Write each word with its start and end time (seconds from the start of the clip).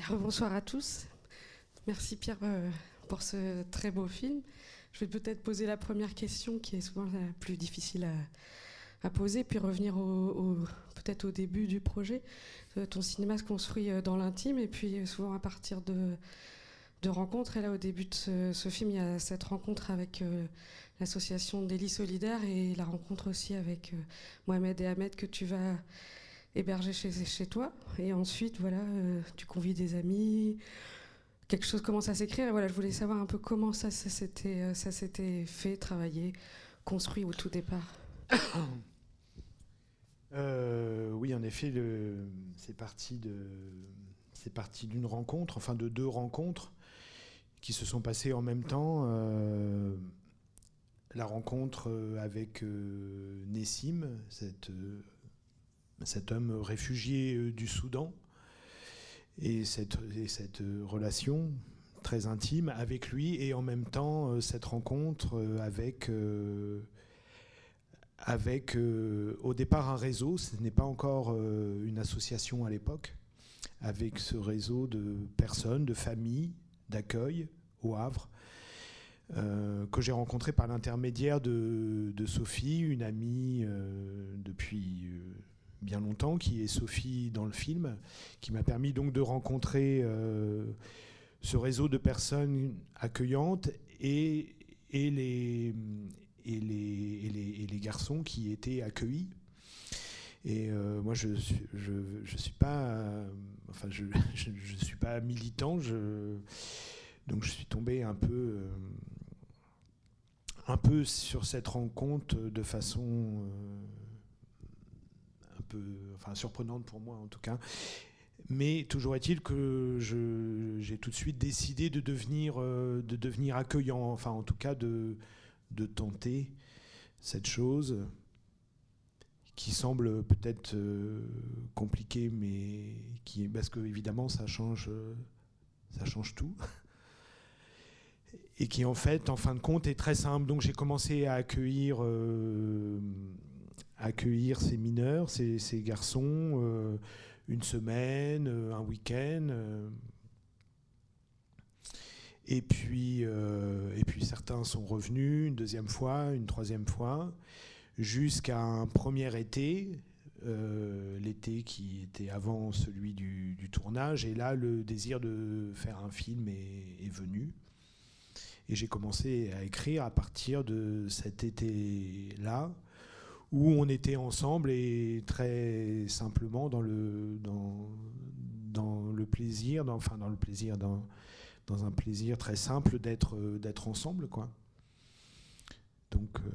bonsoir 0.10 0.54
à 0.54 0.60
tous. 0.60 1.06
Merci 1.86 2.16
Pierre 2.16 2.38
euh, 2.42 2.70
pour 3.08 3.22
ce 3.22 3.62
très 3.70 3.90
beau 3.90 4.06
film. 4.06 4.40
Je 4.92 5.00
vais 5.00 5.06
peut-être 5.06 5.42
poser 5.42 5.66
la 5.66 5.76
première 5.76 6.14
question 6.14 6.58
qui 6.58 6.76
est 6.76 6.80
souvent 6.80 7.04
la 7.04 7.32
plus 7.38 7.56
difficile 7.56 8.08
à, 9.02 9.10
poser, 9.10 9.44
puis 9.44 9.58
revenir 9.58 9.94
peut-être 10.94 11.24
au 11.24 11.30
début 11.30 11.66
du 11.66 11.80
projet. 11.80 12.22
Euh, 12.76 12.86
ton 12.86 13.02
cinéma 13.02 13.38
se 13.38 13.42
construit 13.42 13.90
euh, 13.90 14.02
dans 14.02 14.16
l'intime 14.16 14.58
et 14.58 14.68
puis 14.68 15.06
souvent 15.06 15.32
à 15.32 15.38
partir 15.38 15.80
de, 15.80 16.16
de 17.02 17.08
rencontres. 17.08 17.56
Et 17.56 17.62
là, 17.62 17.70
au 17.70 17.78
début 17.78 18.04
de 18.04 18.14
ce, 18.52 18.68
film, 18.68 18.90
il 18.90 18.96
y 18.96 19.00
a 19.00 19.18
cette 19.18 19.44
rencontre 19.44 19.90
avec 19.90 20.24
l'association 20.98 21.62
Délit 21.62 21.88
Solidaire 21.88 22.42
et 22.44 22.74
la 22.74 22.84
rencontre 22.84 23.30
aussi 23.30 23.54
avec 23.54 23.94
Mohamed 24.46 24.80
et 24.80 24.86
Ahmed 24.86 25.16
que 25.16 25.26
tu 25.26 25.44
vas 25.44 25.76
héberger 26.54 26.92
chez, 26.92 27.12
chez 27.12 27.46
toi. 27.46 27.72
Et 27.98 28.12
ensuite, 28.12 28.60
voilà, 28.60 28.80
euh, 28.80 29.20
tu 29.36 29.46
convies 29.46 29.74
des 29.74 29.94
amis, 29.94 30.58
quelque 31.48 31.66
chose 31.66 31.80
commence 31.82 32.08
à 32.08 32.14
s'écrire. 32.14 32.50
Voilà, 32.52 32.68
je 32.68 32.72
voulais 32.72 32.92
savoir 32.92 33.18
un 33.18 33.26
peu 33.26 33.38
comment 33.38 33.72
ça, 33.72 33.90
ça 33.90 34.10
s'était, 34.10 34.62
euh, 34.62 35.46
fait, 35.46 35.76
travaillé, 35.76 36.32
construit 36.84 37.24
au 37.24 37.32
tout 37.32 37.48
départ. 37.48 37.94
Euh, 40.32 41.10
oui, 41.10 41.34
en 41.34 41.42
effet, 41.42 41.74
c'est 42.56 42.76
parti 42.76 43.18
de, 43.18 43.34
c'est 44.32 44.54
parti 44.54 44.86
d'une 44.86 45.04
rencontre, 45.04 45.56
enfin 45.56 45.74
de 45.74 45.88
deux 45.88 46.06
rencontres 46.06 46.72
qui 47.60 47.72
se 47.72 47.84
sont 47.84 48.00
passées 48.00 48.32
en 48.32 48.40
même 48.40 48.62
temps. 48.62 49.04
la 51.16 51.24
rencontre 51.24 51.90
avec 52.20 52.62
Nessim, 52.62 54.08
cette 54.28 54.70
cet 56.04 56.32
homme 56.32 56.60
réfugié 56.60 57.34
euh, 57.34 57.52
du 57.52 57.66
Soudan, 57.66 58.12
et 59.42 59.64
cette, 59.64 59.98
cette 60.26 60.62
relation 60.84 61.52
très 62.02 62.26
intime 62.26 62.70
avec 62.70 63.10
lui, 63.10 63.42
et 63.42 63.54
en 63.54 63.62
même 63.62 63.84
temps 63.84 64.30
euh, 64.30 64.40
cette 64.40 64.64
rencontre 64.64 65.36
euh, 65.36 65.58
avec, 65.60 66.10
avec 68.18 68.76
au 69.42 69.54
départ 69.54 69.88
un 69.88 69.96
réseau, 69.96 70.36
ce 70.36 70.56
n'est 70.56 70.70
pas 70.70 70.84
encore 70.84 71.34
une 71.34 71.98
association 71.98 72.64
à 72.66 72.70
l'époque, 72.70 73.16
avec 73.80 74.18
ce 74.18 74.36
réseau 74.36 74.86
de 74.86 75.16
personnes, 75.36 75.86
de 75.86 75.94
familles 75.94 76.52
d'accueil 76.90 77.48
au 77.82 77.96
Havre. 77.96 78.28
que 79.30 80.00
j'ai 80.02 80.12
rencontré 80.12 80.52
par 80.52 80.66
l'intermédiaire 80.66 81.40
de, 81.40 82.12
de, 82.14 82.26
Sophie, 82.26 82.80
une 82.80 83.02
amie 83.02 83.64
depuis 84.36 85.08
bien 85.82 86.00
longtemps, 86.00 86.36
qui 86.36 86.62
est 86.62 86.66
Sophie 86.66 87.30
dans 87.30 87.44
le 87.44 87.52
film, 87.52 87.96
qui 88.40 88.52
m'a 88.52 88.62
permis 88.62 88.92
donc 88.92 89.12
de 89.12 89.20
rencontrer 89.20 90.00
euh, 90.02 90.66
ce 91.40 91.56
réseau 91.56 91.88
de 91.88 91.96
personnes 91.96 92.74
accueillantes 92.96 93.70
et, 94.00 94.54
et, 94.90 95.10
les, 95.10 95.74
et, 96.44 96.60
les, 96.60 97.62
et, 97.62 97.66
les, 97.66 97.80
garçons 97.80 98.22
qui 98.22 98.52
étaient 98.52 98.82
accueillis. 98.82 99.28
Et 100.44 100.70
euh, 100.70 101.02
moi, 101.02 101.14
je 101.14 101.28
ne 101.28 101.36
je, 101.74 101.92
je, 102.24 102.36
suis 102.36 102.52
pas, 102.52 103.26
enfin, 103.68 103.88
je, 103.90 104.04
je, 104.34 104.76
suis 104.76 104.96
pas 104.96 105.20
militant, 105.20 105.76
donc 107.26 107.44
je 107.44 107.50
suis 107.50 107.66
tombé 107.66 108.02
un 108.02 108.14
peu, 108.14 108.32
euh, 108.32 108.68
un 110.66 110.76
peu 110.76 111.04
sur 111.04 111.44
cette 111.44 111.68
rencontre 111.68 112.36
de 112.36 112.62
façon 112.62 113.44
enfin 116.14 116.34
surprenante 116.34 116.84
pour 116.84 117.00
moi 117.00 117.16
en 117.16 117.26
tout 117.26 117.40
cas. 117.40 117.58
Mais 118.48 118.86
toujours 118.88 119.14
est-il 119.14 119.40
que 119.40 119.98
j'ai 120.80 120.98
tout 120.98 121.10
de 121.10 121.14
suite 121.14 121.38
décidé 121.38 121.90
de 121.90 122.00
devenir, 122.00 122.54
euh, 122.58 123.02
de 123.02 123.16
devenir 123.16 123.56
accueillant, 123.56 124.00
enfin 124.00 124.30
en 124.30 124.42
tout 124.42 124.54
cas 124.54 124.74
de, 124.74 125.16
de 125.70 125.86
tenter 125.86 126.50
cette 127.20 127.46
chose 127.46 127.98
qui 129.56 129.72
semble 129.72 130.22
peut-être 130.24 130.74
euh, 130.74 131.22
compliquée, 131.74 132.30
mais 132.30 132.94
qui 133.24 133.46
parce 133.46 133.68
que 133.68 133.80
évidemment 133.80 134.28
ça 134.28 134.46
change, 134.46 134.90
ça 135.90 136.06
change 136.06 136.34
tout, 136.34 136.54
et 138.58 138.68
qui 138.68 138.84
en 138.84 138.94
fait, 138.94 139.30
en 139.30 139.36
fin 139.36 139.54
de 139.54 139.60
compte, 139.60 139.86
est 139.86 139.94
très 139.94 140.14
simple. 140.14 140.46
Donc 140.46 140.60
j'ai 140.60 140.72
commencé 140.72 141.26
à 141.26 141.34
accueillir 141.34 141.98
euh, 142.00 143.00
accueillir 144.00 144.60
ces 144.60 144.76
mineurs, 144.76 145.30
ces, 145.30 145.82
garçons, 145.82 146.22
euh, 146.62 146.96
une 147.48 147.62
semaine, 147.62 148.48
euh, 148.48 148.74
un 148.74 148.80
week-end. 148.80 149.48
Euh. 149.50 149.88
Et 152.46 152.62
puis, 152.62 153.20
et 153.20 154.04
puis 154.04 154.24
certains 154.24 154.64
sont 154.64 154.84
revenus 154.84 155.46
une 155.46 155.54
deuxième 155.54 155.86
fois, 155.86 156.32
une 156.34 156.46
troisième 156.46 156.84
fois, 156.84 157.32
jusqu'à 157.96 158.58
un 158.60 158.88
premier 158.88 159.38
été, 159.38 160.00
l'été 161.20 161.62
qui 161.62 162.02
était 162.02 162.28
avant 162.28 162.72
celui 162.72 163.12
du, 163.12 163.68
tournage. 163.70 164.24
Et 164.24 164.34
là, 164.34 164.56
le 164.56 164.82
désir 164.82 165.20
de 165.20 165.70
faire 165.76 166.02
un 166.02 166.10
film 166.10 166.48
est, 166.48 167.04
est 167.04 167.12
venu. 167.12 167.52
Et 168.68 168.74
j'ai 168.74 168.88
commencé 168.88 169.52
à 169.52 169.62
écrire 169.62 170.02
à 170.02 170.10
partir 170.10 170.64
de 170.64 171.06
cet 171.08 171.44
été-là 171.44 172.72
où 173.52 173.70
on 173.70 173.88
était 173.88 174.16
ensemble 174.16 174.70
et 174.70 175.22
très 175.26 176.06
simplement 176.08 176.68
dans 176.68 176.80
le, 176.80 177.38
dans, 177.42 177.88
dans 178.72 179.10
le 179.12 179.26
plaisir, 179.26 179.84
dans, 179.84 179.96
enfin 179.96 180.18
dans 180.18 180.28
le 180.28 180.36
plaisir, 180.36 180.76
dans, 180.76 181.06
dans 181.66 181.84
un 181.84 181.90
plaisir 181.90 182.38
très 182.38 182.56
simple 182.56 182.98
d'être, 182.98 183.36
d'être 183.58 183.88
ensemble. 183.88 184.28
Quoi. 184.28 184.48
Donc 186.10 186.30
euh, 186.38 186.50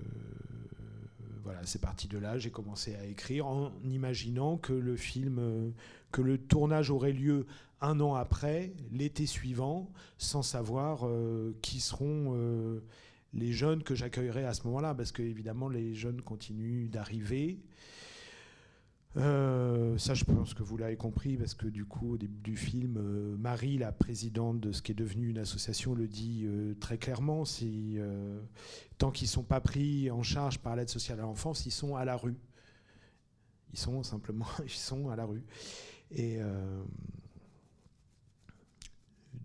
voilà, 1.43 1.65
c'est 1.65 1.81
parti 1.81 2.07
de 2.07 2.17
là, 2.17 2.37
j'ai 2.37 2.51
commencé 2.51 2.95
à 2.95 3.05
écrire 3.05 3.45
en 3.45 3.71
imaginant 3.83 4.57
que 4.57 4.73
le 4.73 4.95
film, 4.95 5.73
que 6.11 6.21
le 6.21 6.37
tournage 6.37 6.89
aurait 6.89 7.13
lieu 7.13 7.45
un 7.81 7.99
an 7.99 8.15
après, 8.15 8.73
l'été 8.91 9.25
suivant, 9.25 9.91
sans 10.17 10.41
savoir 10.41 11.05
euh, 11.05 11.55
qui 11.61 11.79
seront 11.79 12.33
euh, 12.35 12.81
les 13.35 13.51
jeunes 13.51 13.83
que 13.83 13.93
j'accueillerai 13.95 14.45
à 14.45 14.53
ce 14.53 14.63
moment-là, 14.63 14.95
parce 14.95 15.11
que 15.11 15.21
évidemment 15.21 15.69
les 15.69 15.93
jeunes 15.93 16.21
continuent 16.21 16.89
d'arriver. 16.89 17.59
Euh, 19.17 19.97
ça, 19.97 20.13
je 20.13 20.25
pense 20.25 20.53
que 20.53 20.63
vous 20.63 20.77
l'avez 20.77 20.97
compris, 20.97 21.37
parce 21.37 21.53
que 21.53 21.67
du 21.67 21.85
coup, 21.85 22.13
au 22.13 22.17
début 22.17 22.41
du 22.41 22.57
film, 22.57 22.97
euh, 22.97 23.37
Marie, 23.37 23.77
la 23.77 23.91
présidente 23.91 24.59
de 24.59 24.71
ce 24.71 24.81
qui 24.81 24.91
est 24.91 24.95
devenu 24.95 25.29
une 25.29 25.37
association, 25.37 25.95
le 25.95 26.07
dit 26.07 26.43
euh, 26.45 26.73
très 26.79 26.97
clairement. 26.97 27.45
Si, 27.45 27.97
tant 28.97 29.11
qu'ils 29.11 29.27
ne 29.27 29.31
sont 29.31 29.43
pas 29.43 29.61
pris 29.61 30.11
en 30.11 30.23
charge 30.23 30.59
par 30.59 30.75
l'aide 30.75 30.89
sociale 30.89 31.19
à 31.19 31.23
l'enfance, 31.23 31.65
ils 31.65 31.71
sont 31.71 31.95
à 31.95 32.03
la 32.03 32.17
rue. 32.17 32.37
Ils 33.73 33.79
sont 33.79 34.03
simplement, 34.03 34.47
ils 34.63 34.69
sont 34.69 35.09
à 35.09 35.15
la 35.15 35.25
rue. 35.25 35.43
Et 36.11 36.39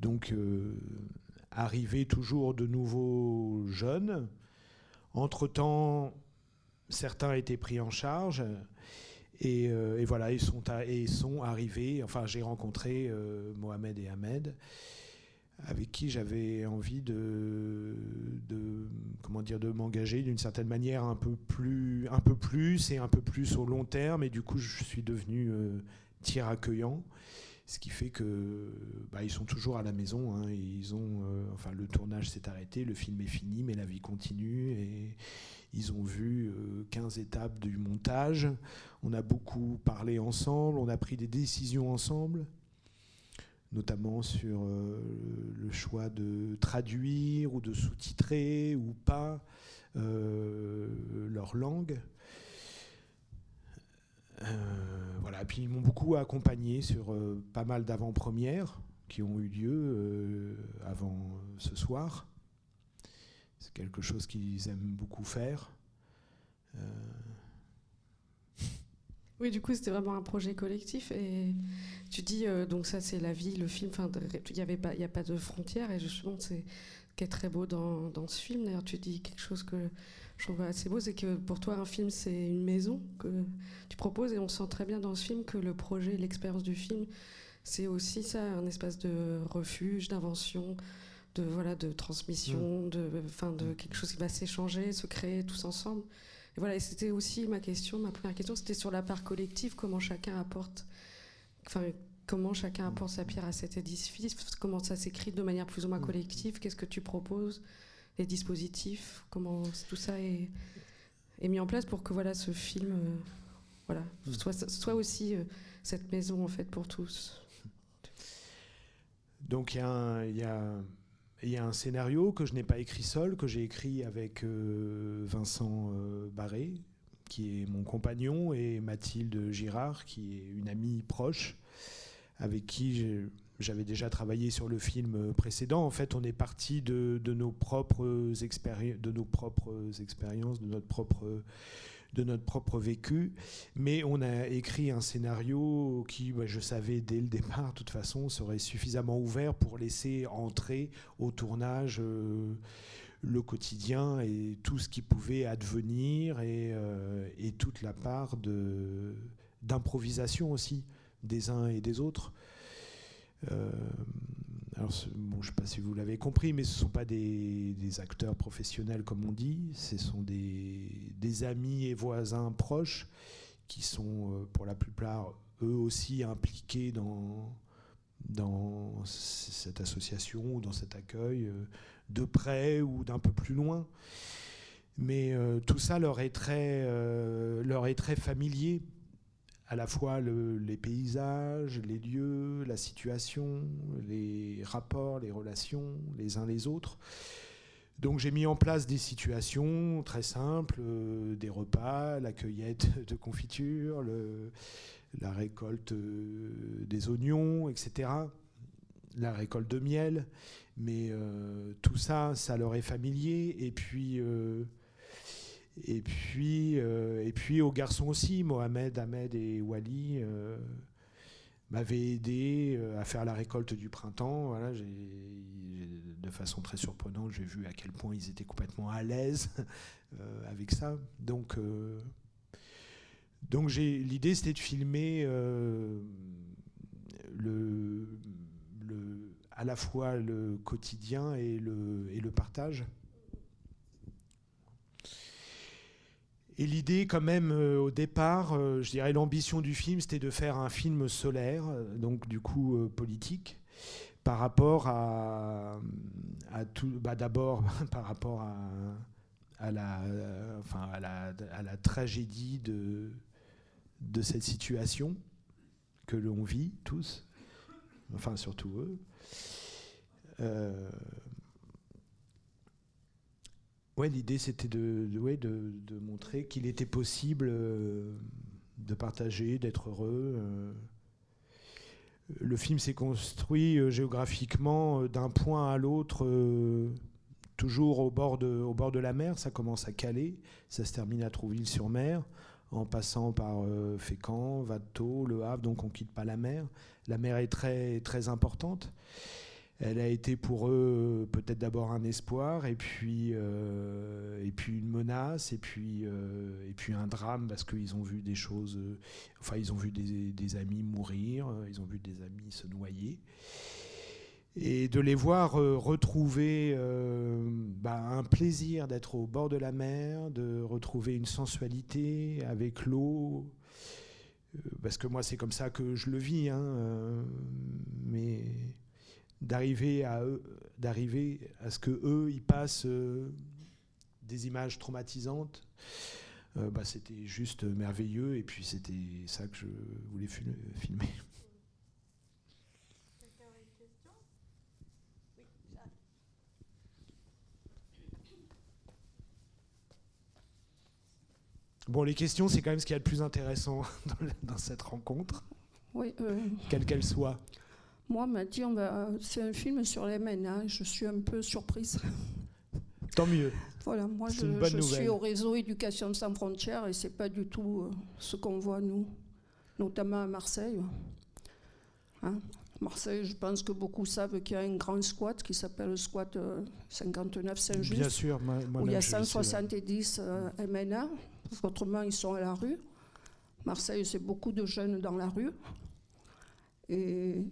donc, 0.00 0.32
arriver 1.50 2.06
toujours 2.06 2.54
de 2.54 2.66
nouveaux 2.66 3.66
jeunes. 3.68 4.28
Entre-temps, 5.14 6.14
certains 6.88 7.34
étaient 7.34 7.56
pris 7.56 7.80
en 7.80 7.90
charge. 7.90 8.44
Et, 9.40 9.68
euh, 9.70 10.04
voilà, 10.06 10.32
ils 10.32 10.40
sont, 10.40 11.42
arrivés. 11.42 12.02
Enfin, 12.02 12.26
j'ai 12.26 12.42
rencontré 12.42 13.08
euh, 13.08 13.52
Mohamed 13.56 13.98
et 13.98 14.08
Ahmed, 14.08 14.54
avec 15.64 15.90
qui 15.90 16.10
j'avais 16.10 16.66
envie 16.66 17.00
de, 17.00 17.96
de, 18.48 18.86
comment 19.22 19.42
dire, 19.42 19.58
de 19.58 19.70
m'engager 19.70 20.22
d'une 20.22 20.38
certaine 20.38 20.68
manière 20.68 21.04
un 21.04 21.16
peu 21.16 21.36
plus, 21.48 22.06
un 22.10 22.20
peu 22.20 22.34
plus 22.34 22.90
et 22.90 22.98
un 22.98 23.08
peu 23.08 23.22
plus 23.22 23.56
au 23.56 23.64
long 23.64 23.84
terme. 23.84 24.22
Et 24.22 24.30
du 24.30 24.42
coup, 24.42 24.58
je 24.58 24.84
suis 24.84 25.02
devenu 25.02 25.48
euh, 25.50 25.82
tiers 26.22 26.48
accueillant. 26.48 27.02
Ce 27.70 27.78
qui 27.78 27.90
fait 27.90 28.10
que 28.10 28.74
bah, 29.12 29.22
ils 29.22 29.30
sont 29.30 29.44
toujours 29.44 29.76
à 29.76 29.84
la 29.84 29.92
maison. 29.92 30.34
Hein, 30.34 30.50
ils 30.50 30.92
ont, 30.92 31.22
euh, 31.22 31.44
enfin, 31.52 31.70
le 31.70 31.86
tournage 31.86 32.28
s'est 32.28 32.48
arrêté, 32.48 32.84
le 32.84 32.94
film 32.94 33.20
est 33.20 33.28
fini, 33.28 33.62
mais 33.62 33.74
la 33.74 33.84
vie 33.84 34.00
continue. 34.00 34.72
Et 34.72 35.16
ils 35.72 35.92
ont 35.92 36.02
vu 36.02 36.52
15 36.90 37.16
euh, 37.16 37.22
étapes 37.22 37.60
du 37.60 37.78
montage. 37.78 38.48
On 39.04 39.12
a 39.12 39.22
beaucoup 39.22 39.78
parlé 39.84 40.18
ensemble, 40.18 40.78
on 40.78 40.88
a 40.88 40.96
pris 40.96 41.16
des 41.16 41.28
décisions 41.28 41.92
ensemble, 41.92 42.44
notamment 43.70 44.22
sur 44.22 44.64
euh, 44.64 45.00
le 45.56 45.70
choix 45.70 46.08
de 46.08 46.56
traduire 46.60 47.54
ou 47.54 47.60
de 47.60 47.72
sous-titrer 47.72 48.74
ou 48.74 48.96
pas 49.04 49.44
leur 49.94 51.56
langue. 51.56 52.00
Euh, 54.42 55.18
voilà. 55.20 55.44
Puis 55.44 55.62
ils 55.62 55.68
m'ont 55.68 55.80
beaucoup 55.80 56.16
accompagné 56.16 56.80
sur 56.80 57.12
euh, 57.12 57.42
pas 57.52 57.64
mal 57.64 57.84
d'avant-premières 57.84 58.80
qui 59.08 59.22
ont 59.22 59.40
eu 59.40 59.48
lieu 59.48 59.72
euh, 59.72 60.56
avant 60.84 61.40
ce 61.58 61.74
soir. 61.74 62.28
C'est 63.58 63.72
quelque 63.72 64.00
chose 64.00 64.26
qu'ils 64.26 64.68
aiment 64.68 64.78
beaucoup 64.78 65.24
faire. 65.24 65.70
Oui, 69.40 69.50
du 69.50 69.60
coup, 69.60 69.74
c'était 69.74 69.90
vraiment 69.90 70.14
un 70.14 70.22
projet 70.22 70.54
collectif. 70.54 71.12
Et 71.12 71.54
tu 72.10 72.22
dis, 72.22 72.44
donc 72.68 72.86
ça, 72.86 73.00
c'est 73.00 73.18
la 73.18 73.32
vie, 73.32 73.56
le 73.56 73.66
film. 73.66 73.90
Il 74.50 74.98
n'y 74.98 75.04
a 75.04 75.08
pas 75.08 75.22
de 75.22 75.36
frontières. 75.36 75.90
Et 75.90 75.98
justement, 75.98 76.36
c'est 76.38 76.64
ce 77.10 77.16
qui 77.16 77.24
est 77.24 77.28
très 77.28 77.48
beau 77.48 77.66
dans, 77.66 78.10
dans 78.10 78.26
ce 78.28 78.40
film. 78.40 78.64
D'ailleurs, 78.64 78.84
tu 78.84 78.98
dis 78.98 79.20
quelque 79.20 79.40
chose 79.40 79.62
que 79.62 79.90
je 80.40 80.46
trouve 80.46 80.62
assez 80.62 80.88
beau, 80.88 81.00
c'est 81.00 81.12
que 81.12 81.36
pour 81.36 81.60
toi, 81.60 81.76
un 81.76 81.84
film, 81.84 82.08
c'est 82.08 82.32
une 82.32 82.64
maison 82.64 83.00
que 83.18 83.28
tu 83.90 83.96
proposes. 83.98 84.32
Et 84.32 84.38
on 84.38 84.48
sent 84.48 84.66
très 84.70 84.86
bien 84.86 84.98
dans 84.98 85.14
ce 85.14 85.24
film 85.24 85.44
que 85.44 85.58
le 85.58 85.74
projet, 85.74 86.16
l'expérience 86.16 86.62
du 86.62 86.74
film, 86.74 87.04
c'est 87.62 87.86
aussi 87.86 88.22
ça, 88.22 88.42
un 88.42 88.66
espace 88.66 88.98
de 88.98 89.40
refuge, 89.50 90.08
d'invention, 90.08 90.78
de 91.34 91.42
voilà, 91.42 91.74
de 91.74 91.92
transmission, 91.92 92.86
mm. 92.86 92.88
de, 92.88 93.10
enfin, 93.26 93.52
de 93.52 93.74
quelque 93.74 93.94
chose 93.94 94.12
qui 94.12 94.18
va 94.18 94.30
s'échanger, 94.30 94.92
se 94.92 95.06
créer 95.06 95.44
tous 95.44 95.66
ensemble. 95.66 96.02
Et 96.56 96.60
voilà, 96.60 96.74
et 96.74 96.80
c'était 96.80 97.10
aussi 97.10 97.46
ma 97.46 97.60
question, 97.60 97.98
ma 97.98 98.10
première 98.10 98.34
question, 98.34 98.56
c'était 98.56 98.74
sur 98.74 98.90
la 98.90 99.02
part 99.02 99.22
collective, 99.22 99.74
comment 99.76 100.00
chacun 100.00 100.40
apporte, 100.40 100.86
enfin, 101.66 101.82
comment 102.26 102.54
chacun 102.54 102.88
apporte 102.88 103.10
sa 103.10 103.26
pierre 103.26 103.44
à 103.44 103.52
cet 103.52 103.76
édifice, 103.76 104.34
comment 104.58 104.82
ça 104.82 104.96
s'écrit 104.96 105.32
de 105.32 105.42
manière 105.42 105.66
plus 105.66 105.84
ou 105.84 105.88
moins 105.88 105.98
mm. 105.98 106.06
collective, 106.06 106.58
qu'est-ce 106.60 106.76
que 106.76 106.86
tu 106.86 107.02
proposes, 107.02 107.60
les 108.18 108.26
dispositifs, 108.26 109.24
comment 109.30 109.62
tout 109.88 109.96
ça 109.96 110.20
est, 110.20 110.50
est 111.40 111.48
mis 111.48 111.60
en 111.60 111.66
place 111.66 111.84
pour 111.84 112.02
que 112.02 112.12
voilà 112.12 112.34
ce 112.34 112.50
film, 112.50 112.92
euh, 112.92 113.16
voilà, 113.86 114.04
mm. 114.26 114.32
soit, 114.32 114.70
soit 114.70 114.94
aussi 114.94 115.34
euh, 115.34 115.44
cette 115.82 116.10
maison 116.12 116.44
en 116.44 116.48
fait 116.48 116.64
pour 116.64 116.86
tous. 116.86 117.40
Donc 119.48 119.74
il 119.74 119.80
y, 119.80 120.42
y, 120.42 121.50
y, 121.50 121.56
a 121.56 121.64
un 121.64 121.72
scénario 121.72 122.30
que 122.32 122.46
je 122.46 122.54
n'ai 122.54 122.62
pas 122.62 122.78
écrit 122.78 123.02
seul, 123.02 123.36
que 123.36 123.46
j'ai 123.46 123.64
écrit 123.64 124.04
avec 124.04 124.44
euh, 124.44 125.24
Vincent 125.26 125.90
euh, 125.94 126.28
Barré, 126.32 126.72
qui 127.28 127.62
est 127.62 127.66
mon 127.70 127.82
compagnon, 127.82 128.52
et 128.52 128.80
Mathilde 128.80 129.50
Girard, 129.50 130.04
qui 130.04 130.38
est 130.38 130.46
une 130.56 130.68
amie 130.68 131.02
proche, 131.02 131.56
avec 132.38 132.66
qui 132.66 133.04
j'avais 133.60 133.84
déjà 133.84 134.10
travaillé 134.10 134.50
sur 134.50 134.68
le 134.68 134.78
film 134.78 135.32
précédent. 135.34 135.84
En 135.84 135.90
fait, 135.90 136.14
on 136.14 136.22
est 136.22 136.32
parti 136.32 136.82
de, 136.82 137.20
nos 137.26 137.52
propres 137.52 138.04
de 138.04 139.10
nos 139.10 139.24
propres 139.24 140.02
expériences, 140.02 140.60
de 140.60 140.66
notre 140.66 140.86
propre 140.86 141.42
de 142.14 142.24
notre 142.24 142.44
propre 142.44 142.78
vécu, 142.78 143.32
mais 143.74 144.02
on 144.04 144.20
a 144.20 144.48
écrit 144.48 144.90
un 144.90 145.00
scénario 145.00 146.04
qui, 146.08 146.32
bah, 146.32 146.46
je 146.46 146.60
savais 146.60 147.00
dès 147.00 147.20
le 147.20 147.28
départ, 147.28 147.72
de 147.72 147.78
toute 147.78 147.90
façon, 147.90 148.28
serait 148.28 148.58
suffisamment 148.58 149.18
ouvert 149.18 149.54
pour 149.54 149.78
laisser 149.78 150.26
entrer 150.26 150.90
au 151.18 151.30
tournage 151.30 152.00
euh, 152.00 152.54
le 153.22 153.42
quotidien 153.42 154.20
et 154.20 154.58
tout 154.62 154.78
ce 154.78 154.88
qui 154.88 155.02
pouvait 155.02 155.44
advenir 155.44 156.36
euh, 156.40 157.28
et 157.38 157.52
toute 157.52 157.82
la 157.82 157.92
part 157.92 158.36
d'improvisation 159.62 160.50
aussi 160.50 160.84
des 161.22 161.50
uns 161.50 161.68
et 161.68 161.80
des 161.80 162.00
autres. 162.00 162.32
Euh, 163.50 163.70
alors, 164.76 164.92
bon, 165.14 165.42
je 165.42 165.50
ne 165.50 165.54
sais 165.54 165.60
pas 165.60 165.66
si 165.66 165.80
vous 165.80 165.94
l'avez 165.94 166.16
compris, 166.16 166.52
mais 166.52 166.64
ce 166.64 166.74
ne 166.74 166.80
sont 166.80 166.88
pas 166.88 167.04
des, 167.04 168.00
acteurs 168.00 168.34
professionnels 168.34 169.02
comme 169.02 169.24
on 169.24 169.32
dit, 169.32 169.70
ce 169.74 169.98
sont 169.98 170.22
des, 170.22 171.44
amis 171.44 171.86
et 171.86 171.94
voisins 171.94 172.52
proches 172.52 173.08
qui 173.68 173.82
sont 173.82 174.32
euh, 174.32 174.48
pour 174.52 174.66
la 174.66 174.74
plupart 174.74 175.32
eux 175.62 175.74
aussi 175.74 176.22
impliqués 176.22 176.92
dans, 176.92 177.56
cette 179.04 179.80
association 179.80 180.42
ou 180.56 180.60
dans 180.60 180.72
cet 180.72 180.96
accueil, 180.96 181.46
euh, 181.46 181.64
de 182.08 182.24
près 182.24 182.80
ou 182.80 183.04
d'un 183.04 183.18
peu 183.18 183.32
plus 183.32 183.54
loin. 183.54 183.86
Mais 184.98 185.34
tout 185.66 185.78
ça 185.78 185.98
leur 185.98 186.20
est 186.20 186.28
très, 186.28 186.82
leur 187.62 187.86
est 187.86 187.94
très 187.94 188.16
familier 188.16 188.82
à 189.70 189.76
la 189.76 189.86
fois 189.86 190.20
les 190.20 190.76
paysages, 190.76 191.80
les 191.86 191.98
lieux, 191.98 192.64
la 192.64 192.76
situation, 192.76 193.62
les 194.08 194.62
rapports, 194.64 195.20
les 195.20 195.30
relations 195.30 195.94
les 196.18 196.38
uns 196.38 196.44
les 196.44 196.66
autres. 196.66 196.98
Donc 198.00 198.18
j'ai 198.18 198.32
mis 198.32 198.46
en 198.46 198.56
place 198.56 198.88
des 198.88 198.98
situations 198.98 200.02
très 200.02 200.22
simples, 200.22 200.80
euh, 200.80 201.36
des 201.36 201.48
repas, 201.48 202.18
la 202.18 202.32
cueillette 202.32 202.88
de 203.06 203.14
confiture, 203.14 204.04
la 205.20 205.30
récolte 205.30 205.92
euh, 205.92 206.84
des 206.88 207.08
oignons, 207.08 207.68
etc. 207.68 208.08
La 209.18 209.32
récolte 209.32 209.70
de 209.70 209.78
miel. 209.78 210.26
Mais 210.78 211.10
euh, 211.10 211.74
tout 211.82 211.96
ça, 211.96 212.34
ça 212.34 212.56
leur 212.56 212.74
est 212.74 212.82
familier. 212.82 213.54
Et 213.60 213.70
puis 213.70 214.20
et 215.84 216.00
puis, 216.00 216.78
euh, 216.78 217.26
et 217.26 217.32
puis 217.32 217.60
aux 217.60 217.72
garçons 217.72 218.06
aussi, 218.08 218.42
Mohamed, 218.44 218.98
Ahmed 218.98 219.34
et 219.34 219.60
Wali 219.60 220.18
euh, 220.20 220.58
m'avaient 221.70 222.12
aidé 222.12 222.76
euh, 222.78 223.00
à 223.00 223.04
faire 223.04 223.24
la 223.24 223.34
récolte 223.34 223.74
du 223.74 223.88
printemps. 223.88 224.48
Voilà, 224.48 224.72
de 224.72 226.30
façon 226.30 226.60
très 226.60 226.76
surprenante, 226.76 227.32
j'ai 227.32 227.44
vu 227.44 227.66
à 227.66 227.72
quel 227.72 227.92
point 227.92 228.14
ils 228.14 228.28
étaient 228.28 228.44
complètement 228.44 228.90
à 228.90 229.02
l'aise 229.02 229.48
avec 230.48 230.70
ça. 230.70 230.96
Donc, 231.18 231.56
donc 233.48 233.74
l'idée 233.74 234.34
c'était 234.34 234.52
de 234.52 234.58
filmer 234.58 235.24
le, 237.36 238.06
le, 238.86 239.34
à 239.52 239.64
la 239.64 239.76
fois 239.76 240.16
le 240.16 240.58
quotidien 240.64 241.34
et 241.34 241.58
le, 241.58 242.08
et 242.12 242.20
le 242.20 242.30
partage. 242.30 242.84
Et 246.58 246.66
l'idée, 246.66 247.06
quand 247.06 247.20
même, 247.20 247.52
euh, 247.52 247.78
au 247.78 247.90
départ, 247.90 248.52
euh, 248.52 248.82
je 248.82 248.90
dirais 248.90 249.12
l'ambition 249.12 249.60
du 249.60 249.74
film, 249.74 250.00
c'était 250.00 250.18
de 250.18 250.30
faire 250.30 250.58
un 250.58 250.68
film 250.68 251.08
solaire, 251.08 251.68
euh, 251.68 251.96
donc 251.96 252.28
du 252.28 252.40
coup 252.40 252.88
politique, 252.96 253.58
par 254.24 254.38
rapport 254.38 254.86
à, 254.88 255.80
tout. 256.74 257.00
Bah, 257.00 257.14
D'abord, 257.14 257.64
par 257.90 258.04
rapport 258.04 258.42
à, 259.58 259.72
la, 259.72 260.02
enfin, 260.58 260.88
à, 260.92 261.00
la, 261.00 261.76
tragédie 261.82 262.58
de 262.58 264.22
cette 264.22 264.42
situation 264.42 265.16
que 266.06 266.16
l'on 266.16 266.42
vit 266.42 266.72
tous, 266.84 267.26
enfin 268.14 268.36
surtout 268.36 268.72
eux. 268.80 268.98
Ouais, 274.00 274.08
l'idée 274.08 274.38
c'était 274.38 274.66
de, 274.66 275.06
de, 275.12 275.36
de, 275.36 275.98
montrer 275.98 276.46
qu'il 276.46 276.64
était 276.64 276.86
possible 276.86 277.48
euh, 277.50 278.14
de 278.78 278.94
partager, 278.94 279.58
d'être 279.58 279.90
heureux. 279.90 280.36
Euh. 280.38 280.72
Le 282.38 282.56
film 282.56 282.78
s'est 282.78 282.94
construit 282.94 283.76
euh, 283.76 283.90
géographiquement 283.90 285.02
d'un 285.04 285.28
point 285.28 285.70
à 285.70 285.76
l'autre, 285.76 286.26
toujours 287.58 287.98
au 287.98 288.10
bord, 288.10 288.38
de, 288.38 288.46
au 288.46 288.72
bord 288.72 288.90
de 288.90 289.00
la 289.00 289.12
mer. 289.12 289.38
Ça 289.38 289.50
commence 289.50 289.86
à 289.86 289.92
Calais, 289.92 290.38
ça 290.70 290.86
se 290.86 290.94
termine 290.94 291.22
à 291.22 291.28
Trouville-sur-Mer, 291.28 292.22
en 292.70 292.86
passant 292.86 293.32
par 293.32 293.66
Fécamp, 293.98 294.62
Watteau, 294.62 295.26
Le 295.26 295.44
Havre, 295.44 295.62
donc 295.62 295.84
on 295.84 295.90
quitte 295.90 296.14
pas 296.14 296.24
la 296.24 296.38
mer. 296.38 296.64
La 297.06 297.18
mer 297.18 297.36
est 297.36 297.48
très, 297.48 298.00
très 298.00 298.30
importante 298.30 298.94
elle 299.80 299.98
a 299.98 300.06
été 300.06 300.36
pour 300.36 300.68
eux 300.68 301.26
peut-être 301.32 301.58
d'abord 301.58 301.92
un 301.92 302.04
espoir 302.04 302.66
et 302.66 302.76
puis, 302.76 303.30
euh, 303.32 304.44
et 304.44 304.52
puis 304.52 304.78
une 304.78 304.90
menace 304.90 305.54
et 305.54 305.58
puis, 305.58 306.02
euh, 306.04 306.68
et 306.68 306.74
puis 306.74 306.92
un 306.92 307.06
drame 307.06 307.48
parce 307.48 307.64
qu'ils 307.64 307.94
ont 307.94 308.02
vu 308.02 308.20
des 308.20 308.34
choses, 308.34 308.76
euh, 308.76 308.98
enfin 309.40 309.56
ils 309.56 309.72
ont 309.72 309.76
vu 309.76 309.90
des, 309.90 310.56
amis 310.56 310.82
mourir, 310.82 311.46
ils 311.66 311.80
ont 311.80 311.84
vu 311.84 311.98
des 311.98 312.22
amis 312.22 312.50
se 312.50 312.66
noyer. 312.66 313.18
Et 314.56 314.88
de 314.88 315.00
les 315.00 315.14
voir 315.14 315.52
retrouver 315.52 316.76
bah, 317.80 318.00
un 318.00 318.24
plaisir 318.24 318.88
d'être 318.88 319.14
au 319.14 319.26
bord 319.26 319.48
de 319.48 319.56
la 319.56 319.70
mer, 319.70 320.30
de 320.30 320.60
retrouver 320.62 321.14
une 321.14 321.24
sensualité 321.24 322.44
avec 322.46 322.84
l'eau, 322.84 323.48
parce 324.82 324.98
que 324.98 325.06
moi 325.06 325.22
c'est 325.22 325.36
comme 325.36 325.52
ça 325.52 325.70
que 325.70 325.94
je 325.94 326.10
le 326.10 326.18
vis, 326.18 326.48
hein, 326.48 327.24
mais 328.04 328.44
d'arriver 329.40 330.04
à 330.04 330.22
d'arriver 330.78 331.40
à 331.60 331.70
ce 331.70 331.78
que 331.78 331.90
eux 331.90 332.30
ils 332.30 332.42
passent 332.42 332.86
euh, 332.86 333.32
des 334.22 334.46
images 334.46 334.78
traumatisantes 334.78 335.62
euh, 336.56 336.70
bah, 336.70 336.84
c'était 336.84 337.26
juste 337.26 337.64
merveilleux 337.64 338.36
et 338.36 338.42
puis 338.42 338.64
c'était 338.64 338.92
ça 339.26 339.46
que 339.46 339.56
je 339.56 339.66
voulais 340.10 340.26
filmer 340.26 341.08
Bon, 351.90 352.04
les 352.04 352.14
questions, 352.14 352.46
c'est 352.46 352.62
quand 352.62 352.70
même 352.70 352.78
ce 352.78 352.86
qu'il 352.86 352.94
y 352.94 352.96
a 352.96 353.00
de 353.00 353.04
plus 353.04 353.20
intéressant 353.20 353.82
dans, 354.44 354.58
cette 354.58 354.80
rencontre. 354.80 355.44
Oui. 355.92 356.14
Euh, 356.20 356.38
Quelle 356.68 356.86
qu'elle 356.86 357.02
soit. 357.02 357.40
Moi, 358.10 358.26
m'a 358.26 358.44
dit, 358.44 358.62
c'est 359.20 359.40
un 359.40 359.52
film 359.52 359.84
sur 359.84 360.04
les 360.04 360.18
ménages. 360.18 360.78
Je 360.78 360.84
suis 360.84 361.06
un 361.06 361.20
peu 361.20 361.40
surprise. 361.42 362.00
Tant 363.14 363.26
mieux. 363.26 363.52
Voilà, 363.84 364.06
moi 364.06 364.28
je, 364.28 364.80
suis 364.80 365.08
au 365.08 365.16
réseau 365.16 365.54
Éducation 365.54 366.12
sans 366.12 366.34
frontières 366.34 366.86
et 366.86 366.92
c'est 366.92 367.16
pas 367.16 367.28
du 367.28 367.46
tout 367.46 367.82
euh, 367.82 367.90
ce 368.18 368.36
qu'on 368.36 368.58
voit 368.58 368.80
nous. 368.80 369.06
notamment 369.78 370.22
à 370.22 370.26
Marseille. 370.26 370.80
Hein. 372.22 372.40
Marseille, 372.80 373.24
je 373.24 373.34
pense 373.34 373.62
que 373.62 373.72
beaucoup 373.72 374.04
savent 374.04 374.40
qu'il 374.42 374.54
y 374.54 374.60
a 374.60 374.62
un 374.62 374.76
grand 374.76 375.02
squat 375.02 375.42
qui 375.42 375.54
s'appelle 375.54 375.90
le 375.90 375.96
squat 375.96 376.36
59 376.88 377.58
Saint-Just. 377.58 377.98
Bien 377.98 378.08
sûr, 378.08 378.40
où 378.74 378.86
il 378.86 378.92
y 378.92 378.96
a 378.96 379.00
170 379.00 380.20
MNA, 380.68 381.08
autrement 381.62 382.02
ils 382.02 382.12
sont 382.12 382.34
à 382.34 382.40
la 382.40 382.54
rue. 382.54 382.78
Marseille, 383.64 384.04
c'est 384.04 384.18
beaucoup 384.18 384.52
de 384.52 384.66
jeunes 384.66 385.00
dans 385.00 385.16
la 385.16 385.28
rue. 385.28 385.50
Et 386.88 387.44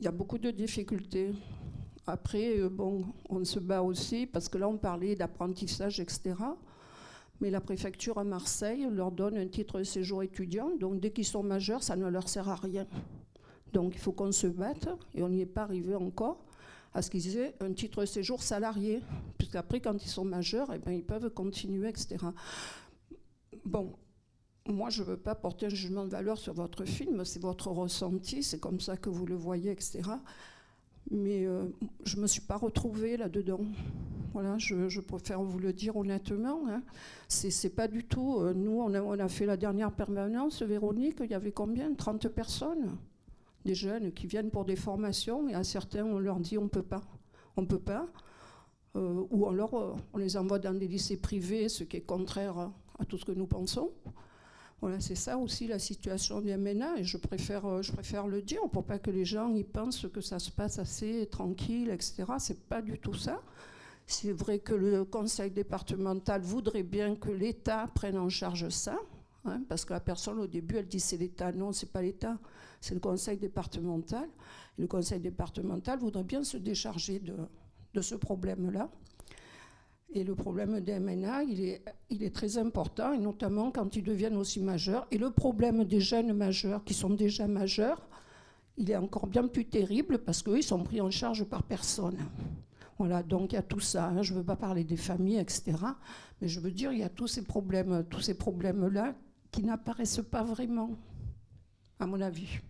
il 0.00 0.04
y 0.04 0.08
a 0.08 0.12
beaucoup 0.12 0.38
de 0.38 0.50
difficultés. 0.50 1.32
Après, 2.06 2.58
euh, 2.58 2.68
bon, 2.68 3.04
on 3.28 3.44
se 3.44 3.58
bat 3.58 3.82
aussi, 3.82 4.26
parce 4.26 4.48
que 4.48 4.58
là, 4.58 4.68
on 4.68 4.78
parlait 4.78 5.16
d'apprentissage, 5.16 6.00
etc. 6.00 6.34
Mais 7.40 7.50
la 7.50 7.60
préfecture 7.60 8.18
à 8.18 8.24
Marseille 8.24 8.86
leur 8.90 9.12
donne 9.12 9.36
un 9.36 9.46
titre 9.46 9.78
de 9.78 9.84
séjour 9.84 10.22
étudiant, 10.22 10.70
donc 10.76 11.00
dès 11.00 11.10
qu'ils 11.10 11.26
sont 11.26 11.42
majeurs, 11.42 11.82
ça 11.82 11.96
ne 11.96 12.08
leur 12.08 12.28
sert 12.28 12.48
à 12.48 12.56
rien. 12.56 12.86
Donc 13.72 13.94
il 13.94 13.98
faut 13.98 14.12
qu'on 14.12 14.32
se 14.32 14.46
batte, 14.46 14.88
et 15.14 15.22
on 15.22 15.28
n'y 15.28 15.42
est 15.42 15.46
pas 15.46 15.62
arrivé 15.62 15.94
encore, 15.94 16.44
à 16.94 17.02
ce 17.02 17.10
qu'ils 17.10 17.36
aient 17.36 17.54
un 17.60 17.72
titre 17.72 18.00
de 18.00 18.06
séjour 18.06 18.42
salarié, 18.42 19.02
puisqu'après, 19.36 19.80
quand 19.80 20.02
ils 20.02 20.08
sont 20.08 20.24
majeurs, 20.24 20.68
eh 20.74 20.78
ben, 20.78 20.92
ils 20.92 21.04
peuvent 21.04 21.30
continuer, 21.30 21.88
etc. 21.88 22.16
Bon, 23.64 23.94
moi, 24.68 24.90
je 24.90 25.02
ne 25.02 25.08
veux 25.08 25.16
pas 25.16 25.34
porter 25.34 25.66
un 25.66 25.70
jugement 25.70 26.04
de 26.04 26.10
valeur 26.10 26.38
sur 26.38 26.52
votre 26.52 26.84
film, 26.84 27.24
c'est 27.24 27.40
votre 27.40 27.68
ressenti, 27.68 28.42
c'est 28.42 28.60
comme 28.60 28.80
ça 28.80 28.96
que 28.96 29.08
vous 29.08 29.26
le 29.26 29.34
voyez, 29.34 29.70
etc. 29.70 30.02
Mais 31.10 31.46
euh, 31.46 31.64
je 32.04 32.16
ne 32.16 32.22
me 32.22 32.26
suis 32.26 32.42
pas 32.42 32.56
retrouvée 32.56 33.16
là-dedans. 33.16 33.60
Voilà, 34.34 34.58
je, 34.58 35.00
préfère 35.00 35.42
vous 35.42 35.58
le 35.58 35.72
dire 35.72 35.96
honnêtement. 35.96 36.68
Hein. 36.68 36.82
C'est 37.28 37.74
pas 37.74 37.88
du 37.88 38.04
tout. 38.04 38.40
Euh, 38.40 38.52
nous, 38.52 38.80
on 38.82 39.18
a, 39.18 39.28
fait 39.28 39.46
la 39.46 39.56
dernière 39.56 39.90
permanence, 39.90 40.62
Véronique, 40.62 41.18
il 41.20 41.30
y 41.30 41.34
avait 41.34 41.52
combien? 41.52 41.94
30 41.94 42.28
personnes? 42.28 42.96
Des 43.64 43.74
jeunes 43.74 44.12
qui 44.12 44.26
viennent 44.26 44.50
pour 44.50 44.64
des 44.64 44.76
formations, 44.76 45.48
et 45.48 45.54
à 45.54 45.64
certains, 45.64 46.04
on 46.04 46.18
leur 46.18 46.40
dit 46.40 46.58
on 46.58 46.64
ne 46.64 46.68
peut 46.68 46.82
pas. 46.82 47.02
On 47.56 47.62
ne 47.62 47.66
peut 47.66 47.80
pas. 47.80 48.06
Euh, 48.96 49.24
ou 49.30 49.46
alors, 49.48 49.96
on 50.12 50.18
les 50.18 50.36
envoie 50.36 50.58
dans 50.58 50.74
des 50.74 50.88
lycées 50.88 51.16
privés, 51.16 51.68
ce 51.68 51.84
qui 51.84 51.96
est 51.96 52.02
contraire 52.02 52.70
à 52.98 53.04
tout 53.06 53.16
ce 53.16 53.24
que 53.24 53.32
nous 53.32 53.46
pensons. 53.46 53.92
Voilà, 54.80 55.00
c'est 55.00 55.16
ça 55.16 55.36
aussi 55.38 55.66
la 55.66 55.80
situation 55.80 56.40
du 56.40 56.56
MNA, 56.56 56.98
et 56.98 57.04
je 57.04 57.16
préfère, 57.16 57.66
euh, 57.66 57.82
je 57.82 57.90
préfère 57.90 58.28
le 58.28 58.42
dire 58.42 58.60
pour 58.72 58.84
pas 58.84 58.98
que 59.00 59.10
les 59.10 59.24
gens 59.24 59.52
y 59.54 59.64
pensent 59.64 60.06
que 60.12 60.20
ça 60.20 60.38
se 60.38 60.52
passe 60.52 60.78
assez 60.78 61.26
tranquille, 61.30 61.90
etc. 61.90 62.24
C'est 62.38 62.60
pas 62.68 62.80
du 62.80 62.98
tout 62.98 63.14
ça. 63.14 63.42
C'est 64.06 64.32
vrai 64.32 64.60
que 64.60 64.74
le 64.74 65.04
conseil 65.04 65.50
départemental 65.50 66.42
voudrait 66.42 66.84
bien 66.84 67.16
que 67.16 67.30
l'État 67.30 67.90
prenne 67.92 68.16
en 68.16 68.28
charge 68.28 68.68
ça, 68.68 68.96
hein, 69.44 69.62
parce 69.68 69.84
que 69.84 69.92
la 69.92 70.00
personne 70.00 70.38
au 70.38 70.46
début 70.46 70.76
elle 70.76 70.86
dit 70.86 71.00
c'est 71.00 71.16
l'État. 71.16 71.50
Non, 71.50 71.72
c'est 71.72 71.90
pas 71.90 72.00
l'État, 72.00 72.38
c'est 72.80 72.94
le 72.94 73.00
conseil 73.00 73.36
départemental. 73.36 74.28
le 74.78 74.86
conseil 74.86 75.18
départemental 75.18 75.98
voudrait 75.98 76.22
bien 76.22 76.44
se 76.44 76.56
décharger 76.56 77.18
de, 77.18 77.34
de 77.94 78.00
ce 78.00 78.14
problème-là. 78.14 78.88
Et 80.14 80.24
le 80.24 80.34
problème 80.34 80.80
des 80.80 80.98
MNA, 80.98 81.42
il 81.42 82.22
est, 82.22 82.34
très 82.34 82.56
important, 82.56 83.12
et 83.12 83.18
notamment 83.18 83.70
quand 83.70 83.94
ils 83.94 84.02
deviennent 84.02 84.36
aussi 84.36 84.60
majeurs. 84.60 85.06
Et 85.10 85.18
le 85.18 85.30
problème 85.30 85.84
des 85.84 86.00
jeunes 86.00 86.32
majeurs 86.32 86.82
qui 86.84 86.94
sont 86.94 87.10
déjà 87.10 87.46
majeurs, 87.46 88.08
il 88.78 88.90
est 88.90 88.96
encore 88.96 89.26
bien 89.26 89.46
plus 89.46 89.66
terrible 89.66 90.18
parce 90.18 90.42
qu'eux, 90.42 90.58
ils 90.58 90.62
sont 90.62 90.82
pris 90.82 91.00
en 91.00 91.10
charge 91.10 91.44
par 91.44 91.62
personne. 91.62 92.16
Voilà, 92.98 93.22
donc 93.22 93.52
il 93.52 93.56
y 93.56 93.58
a 93.58 93.62
tout 93.62 93.80
ça. 93.80 94.06
Hein. 94.06 94.22
Je 94.22 94.32
ne 94.32 94.38
veux 94.38 94.44
pas 94.44 94.56
parler 94.56 94.82
des 94.82 94.96
familles, 94.96 95.38
etc. 95.38 95.74
Mais 96.40 96.48
je 96.48 96.58
veux 96.58 96.70
dire, 96.70 96.92
il 96.92 97.00
y 97.00 97.04
a 97.04 97.08
tous 97.08 97.28
ces 97.28 97.44
problèmes, 97.44 98.04
tous 98.08 98.20
ces 98.20 98.34
problèmes-là 98.34 99.14
qui 99.50 99.62
n'apparaissent 99.62 100.22
pas 100.30 100.42
vraiment, 100.42 100.90
à 102.00 102.06
mon 102.06 102.20
avis. 102.20 102.60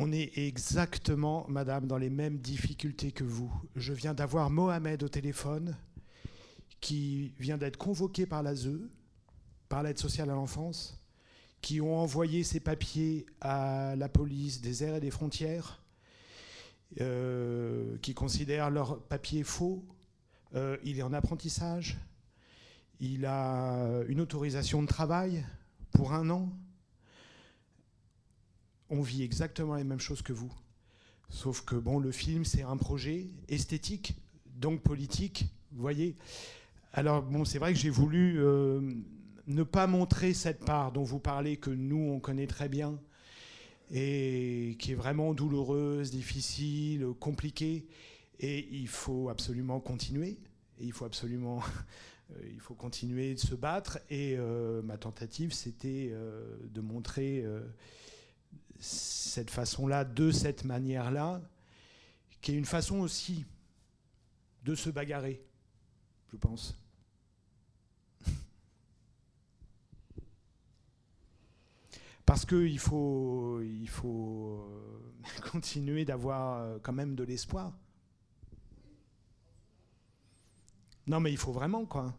On 0.00 0.12
est 0.12 0.38
exactement, 0.38 1.44
madame, 1.48 1.88
dans 1.88 1.98
les 1.98 2.08
mêmes 2.08 2.38
difficultés 2.38 3.10
que 3.10 3.24
vous. 3.24 3.52
Je 3.74 3.92
viens 3.92 4.14
d'avoir 4.14 4.48
Mohamed 4.48 5.02
au 5.02 5.08
téléphone, 5.08 5.76
qui 6.80 7.34
vient 7.40 7.58
d'être 7.58 7.78
convoqué 7.78 8.24
par 8.24 8.44
l'ASE, 8.44 8.78
par 9.68 9.82
l'aide 9.82 9.98
sociale 9.98 10.30
à 10.30 10.34
l'enfance, 10.34 11.02
qui 11.62 11.80
ont 11.80 11.98
envoyé 11.98 12.44
ses 12.44 12.60
papiers 12.60 13.26
à 13.40 13.96
la 13.96 14.08
police 14.08 14.60
des 14.60 14.84
airs 14.84 14.94
et 14.94 15.00
des 15.00 15.10
frontières, 15.10 15.82
euh, 17.00 17.98
qui 17.98 18.14
considèrent 18.14 18.70
leurs 18.70 19.02
papiers 19.02 19.42
faux. 19.42 19.84
Euh, 20.54 20.76
il 20.84 21.00
est 21.00 21.02
en 21.02 21.12
apprentissage. 21.12 21.98
Il 23.00 23.26
a 23.26 24.04
une 24.06 24.20
autorisation 24.20 24.80
de 24.80 24.86
travail 24.86 25.44
pour 25.90 26.12
un 26.12 26.30
an 26.30 26.52
on 28.90 29.02
vit 29.02 29.22
exactement 29.22 29.74
les 29.74 29.84
mêmes 29.84 30.00
choses 30.00 30.22
que 30.22 30.32
vous. 30.32 30.52
Sauf 31.30 31.62
que 31.62 31.74
bon, 31.74 31.98
le 31.98 32.10
film, 32.10 32.44
c'est 32.44 32.62
un 32.62 32.76
projet 32.76 33.26
esthétique, 33.48 34.16
donc 34.56 34.82
politique, 34.82 35.46
voyez. 35.72 36.16
Alors 36.92 37.22
bon, 37.22 37.44
c'est 37.44 37.58
vrai 37.58 37.72
que 37.72 37.78
j'ai 37.78 37.90
voulu 37.90 38.36
euh, 38.38 38.80
ne 39.46 39.62
pas 39.62 39.86
montrer 39.86 40.32
cette 40.32 40.64
part 40.64 40.92
dont 40.92 41.02
vous 41.02 41.18
parlez, 41.18 41.56
que 41.56 41.70
nous, 41.70 42.10
on 42.12 42.18
connaît 42.18 42.46
très 42.46 42.68
bien, 42.68 42.98
et 43.90 44.76
qui 44.78 44.92
est 44.92 44.96
vraiment 44.96 45.34
douloureuse, 45.34 46.10
difficile, 46.10 47.06
compliquée. 47.20 47.86
Et 48.40 48.68
il 48.72 48.88
faut 48.88 49.28
absolument 49.28 49.80
continuer. 49.80 50.38
Et 50.80 50.84
il 50.84 50.92
faut 50.92 51.04
absolument... 51.04 51.60
Euh, 52.36 52.74
continuer 52.76 53.32
de 53.32 53.38
se 53.38 53.54
battre. 53.54 54.00
Et 54.10 54.36
euh, 54.36 54.82
ma 54.82 54.98
tentative, 54.98 55.54
c'était 55.54 56.12
de 56.74 56.80
montrer 56.82 57.42
cette 58.78 59.50
façon-là, 59.50 60.04
de 60.04 60.30
cette 60.30 60.64
manière-là, 60.64 61.40
qui 62.40 62.52
est 62.52 62.56
une 62.56 62.64
façon 62.64 63.00
aussi 63.00 63.44
de 64.64 64.74
se 64.74 64.90
bagarrer, 64.90 65.44
je 66.30 66.36
pense. 66.36 66.78
Parce 72.26 72.44
qu'il 72.44 72.78
faut, 72.78 73.60
il 73.62 73.88
faut 73.88 74.64
euh, 74.68 75.40
continuer 75.50 76.04
d'avoir 76.04 76.58
euh, 76.58 76.78
quand 76.82 76.92
même 76.92 77.14
de 77.14 77.24
l'espoir. 77.24 77.72
Non, 81.06 81.20
mais 81.20 81.32
il 81.32 81.38
faut 81.38 81.52
vraiment, 81.52 81.86
quoi. 81.86 82.14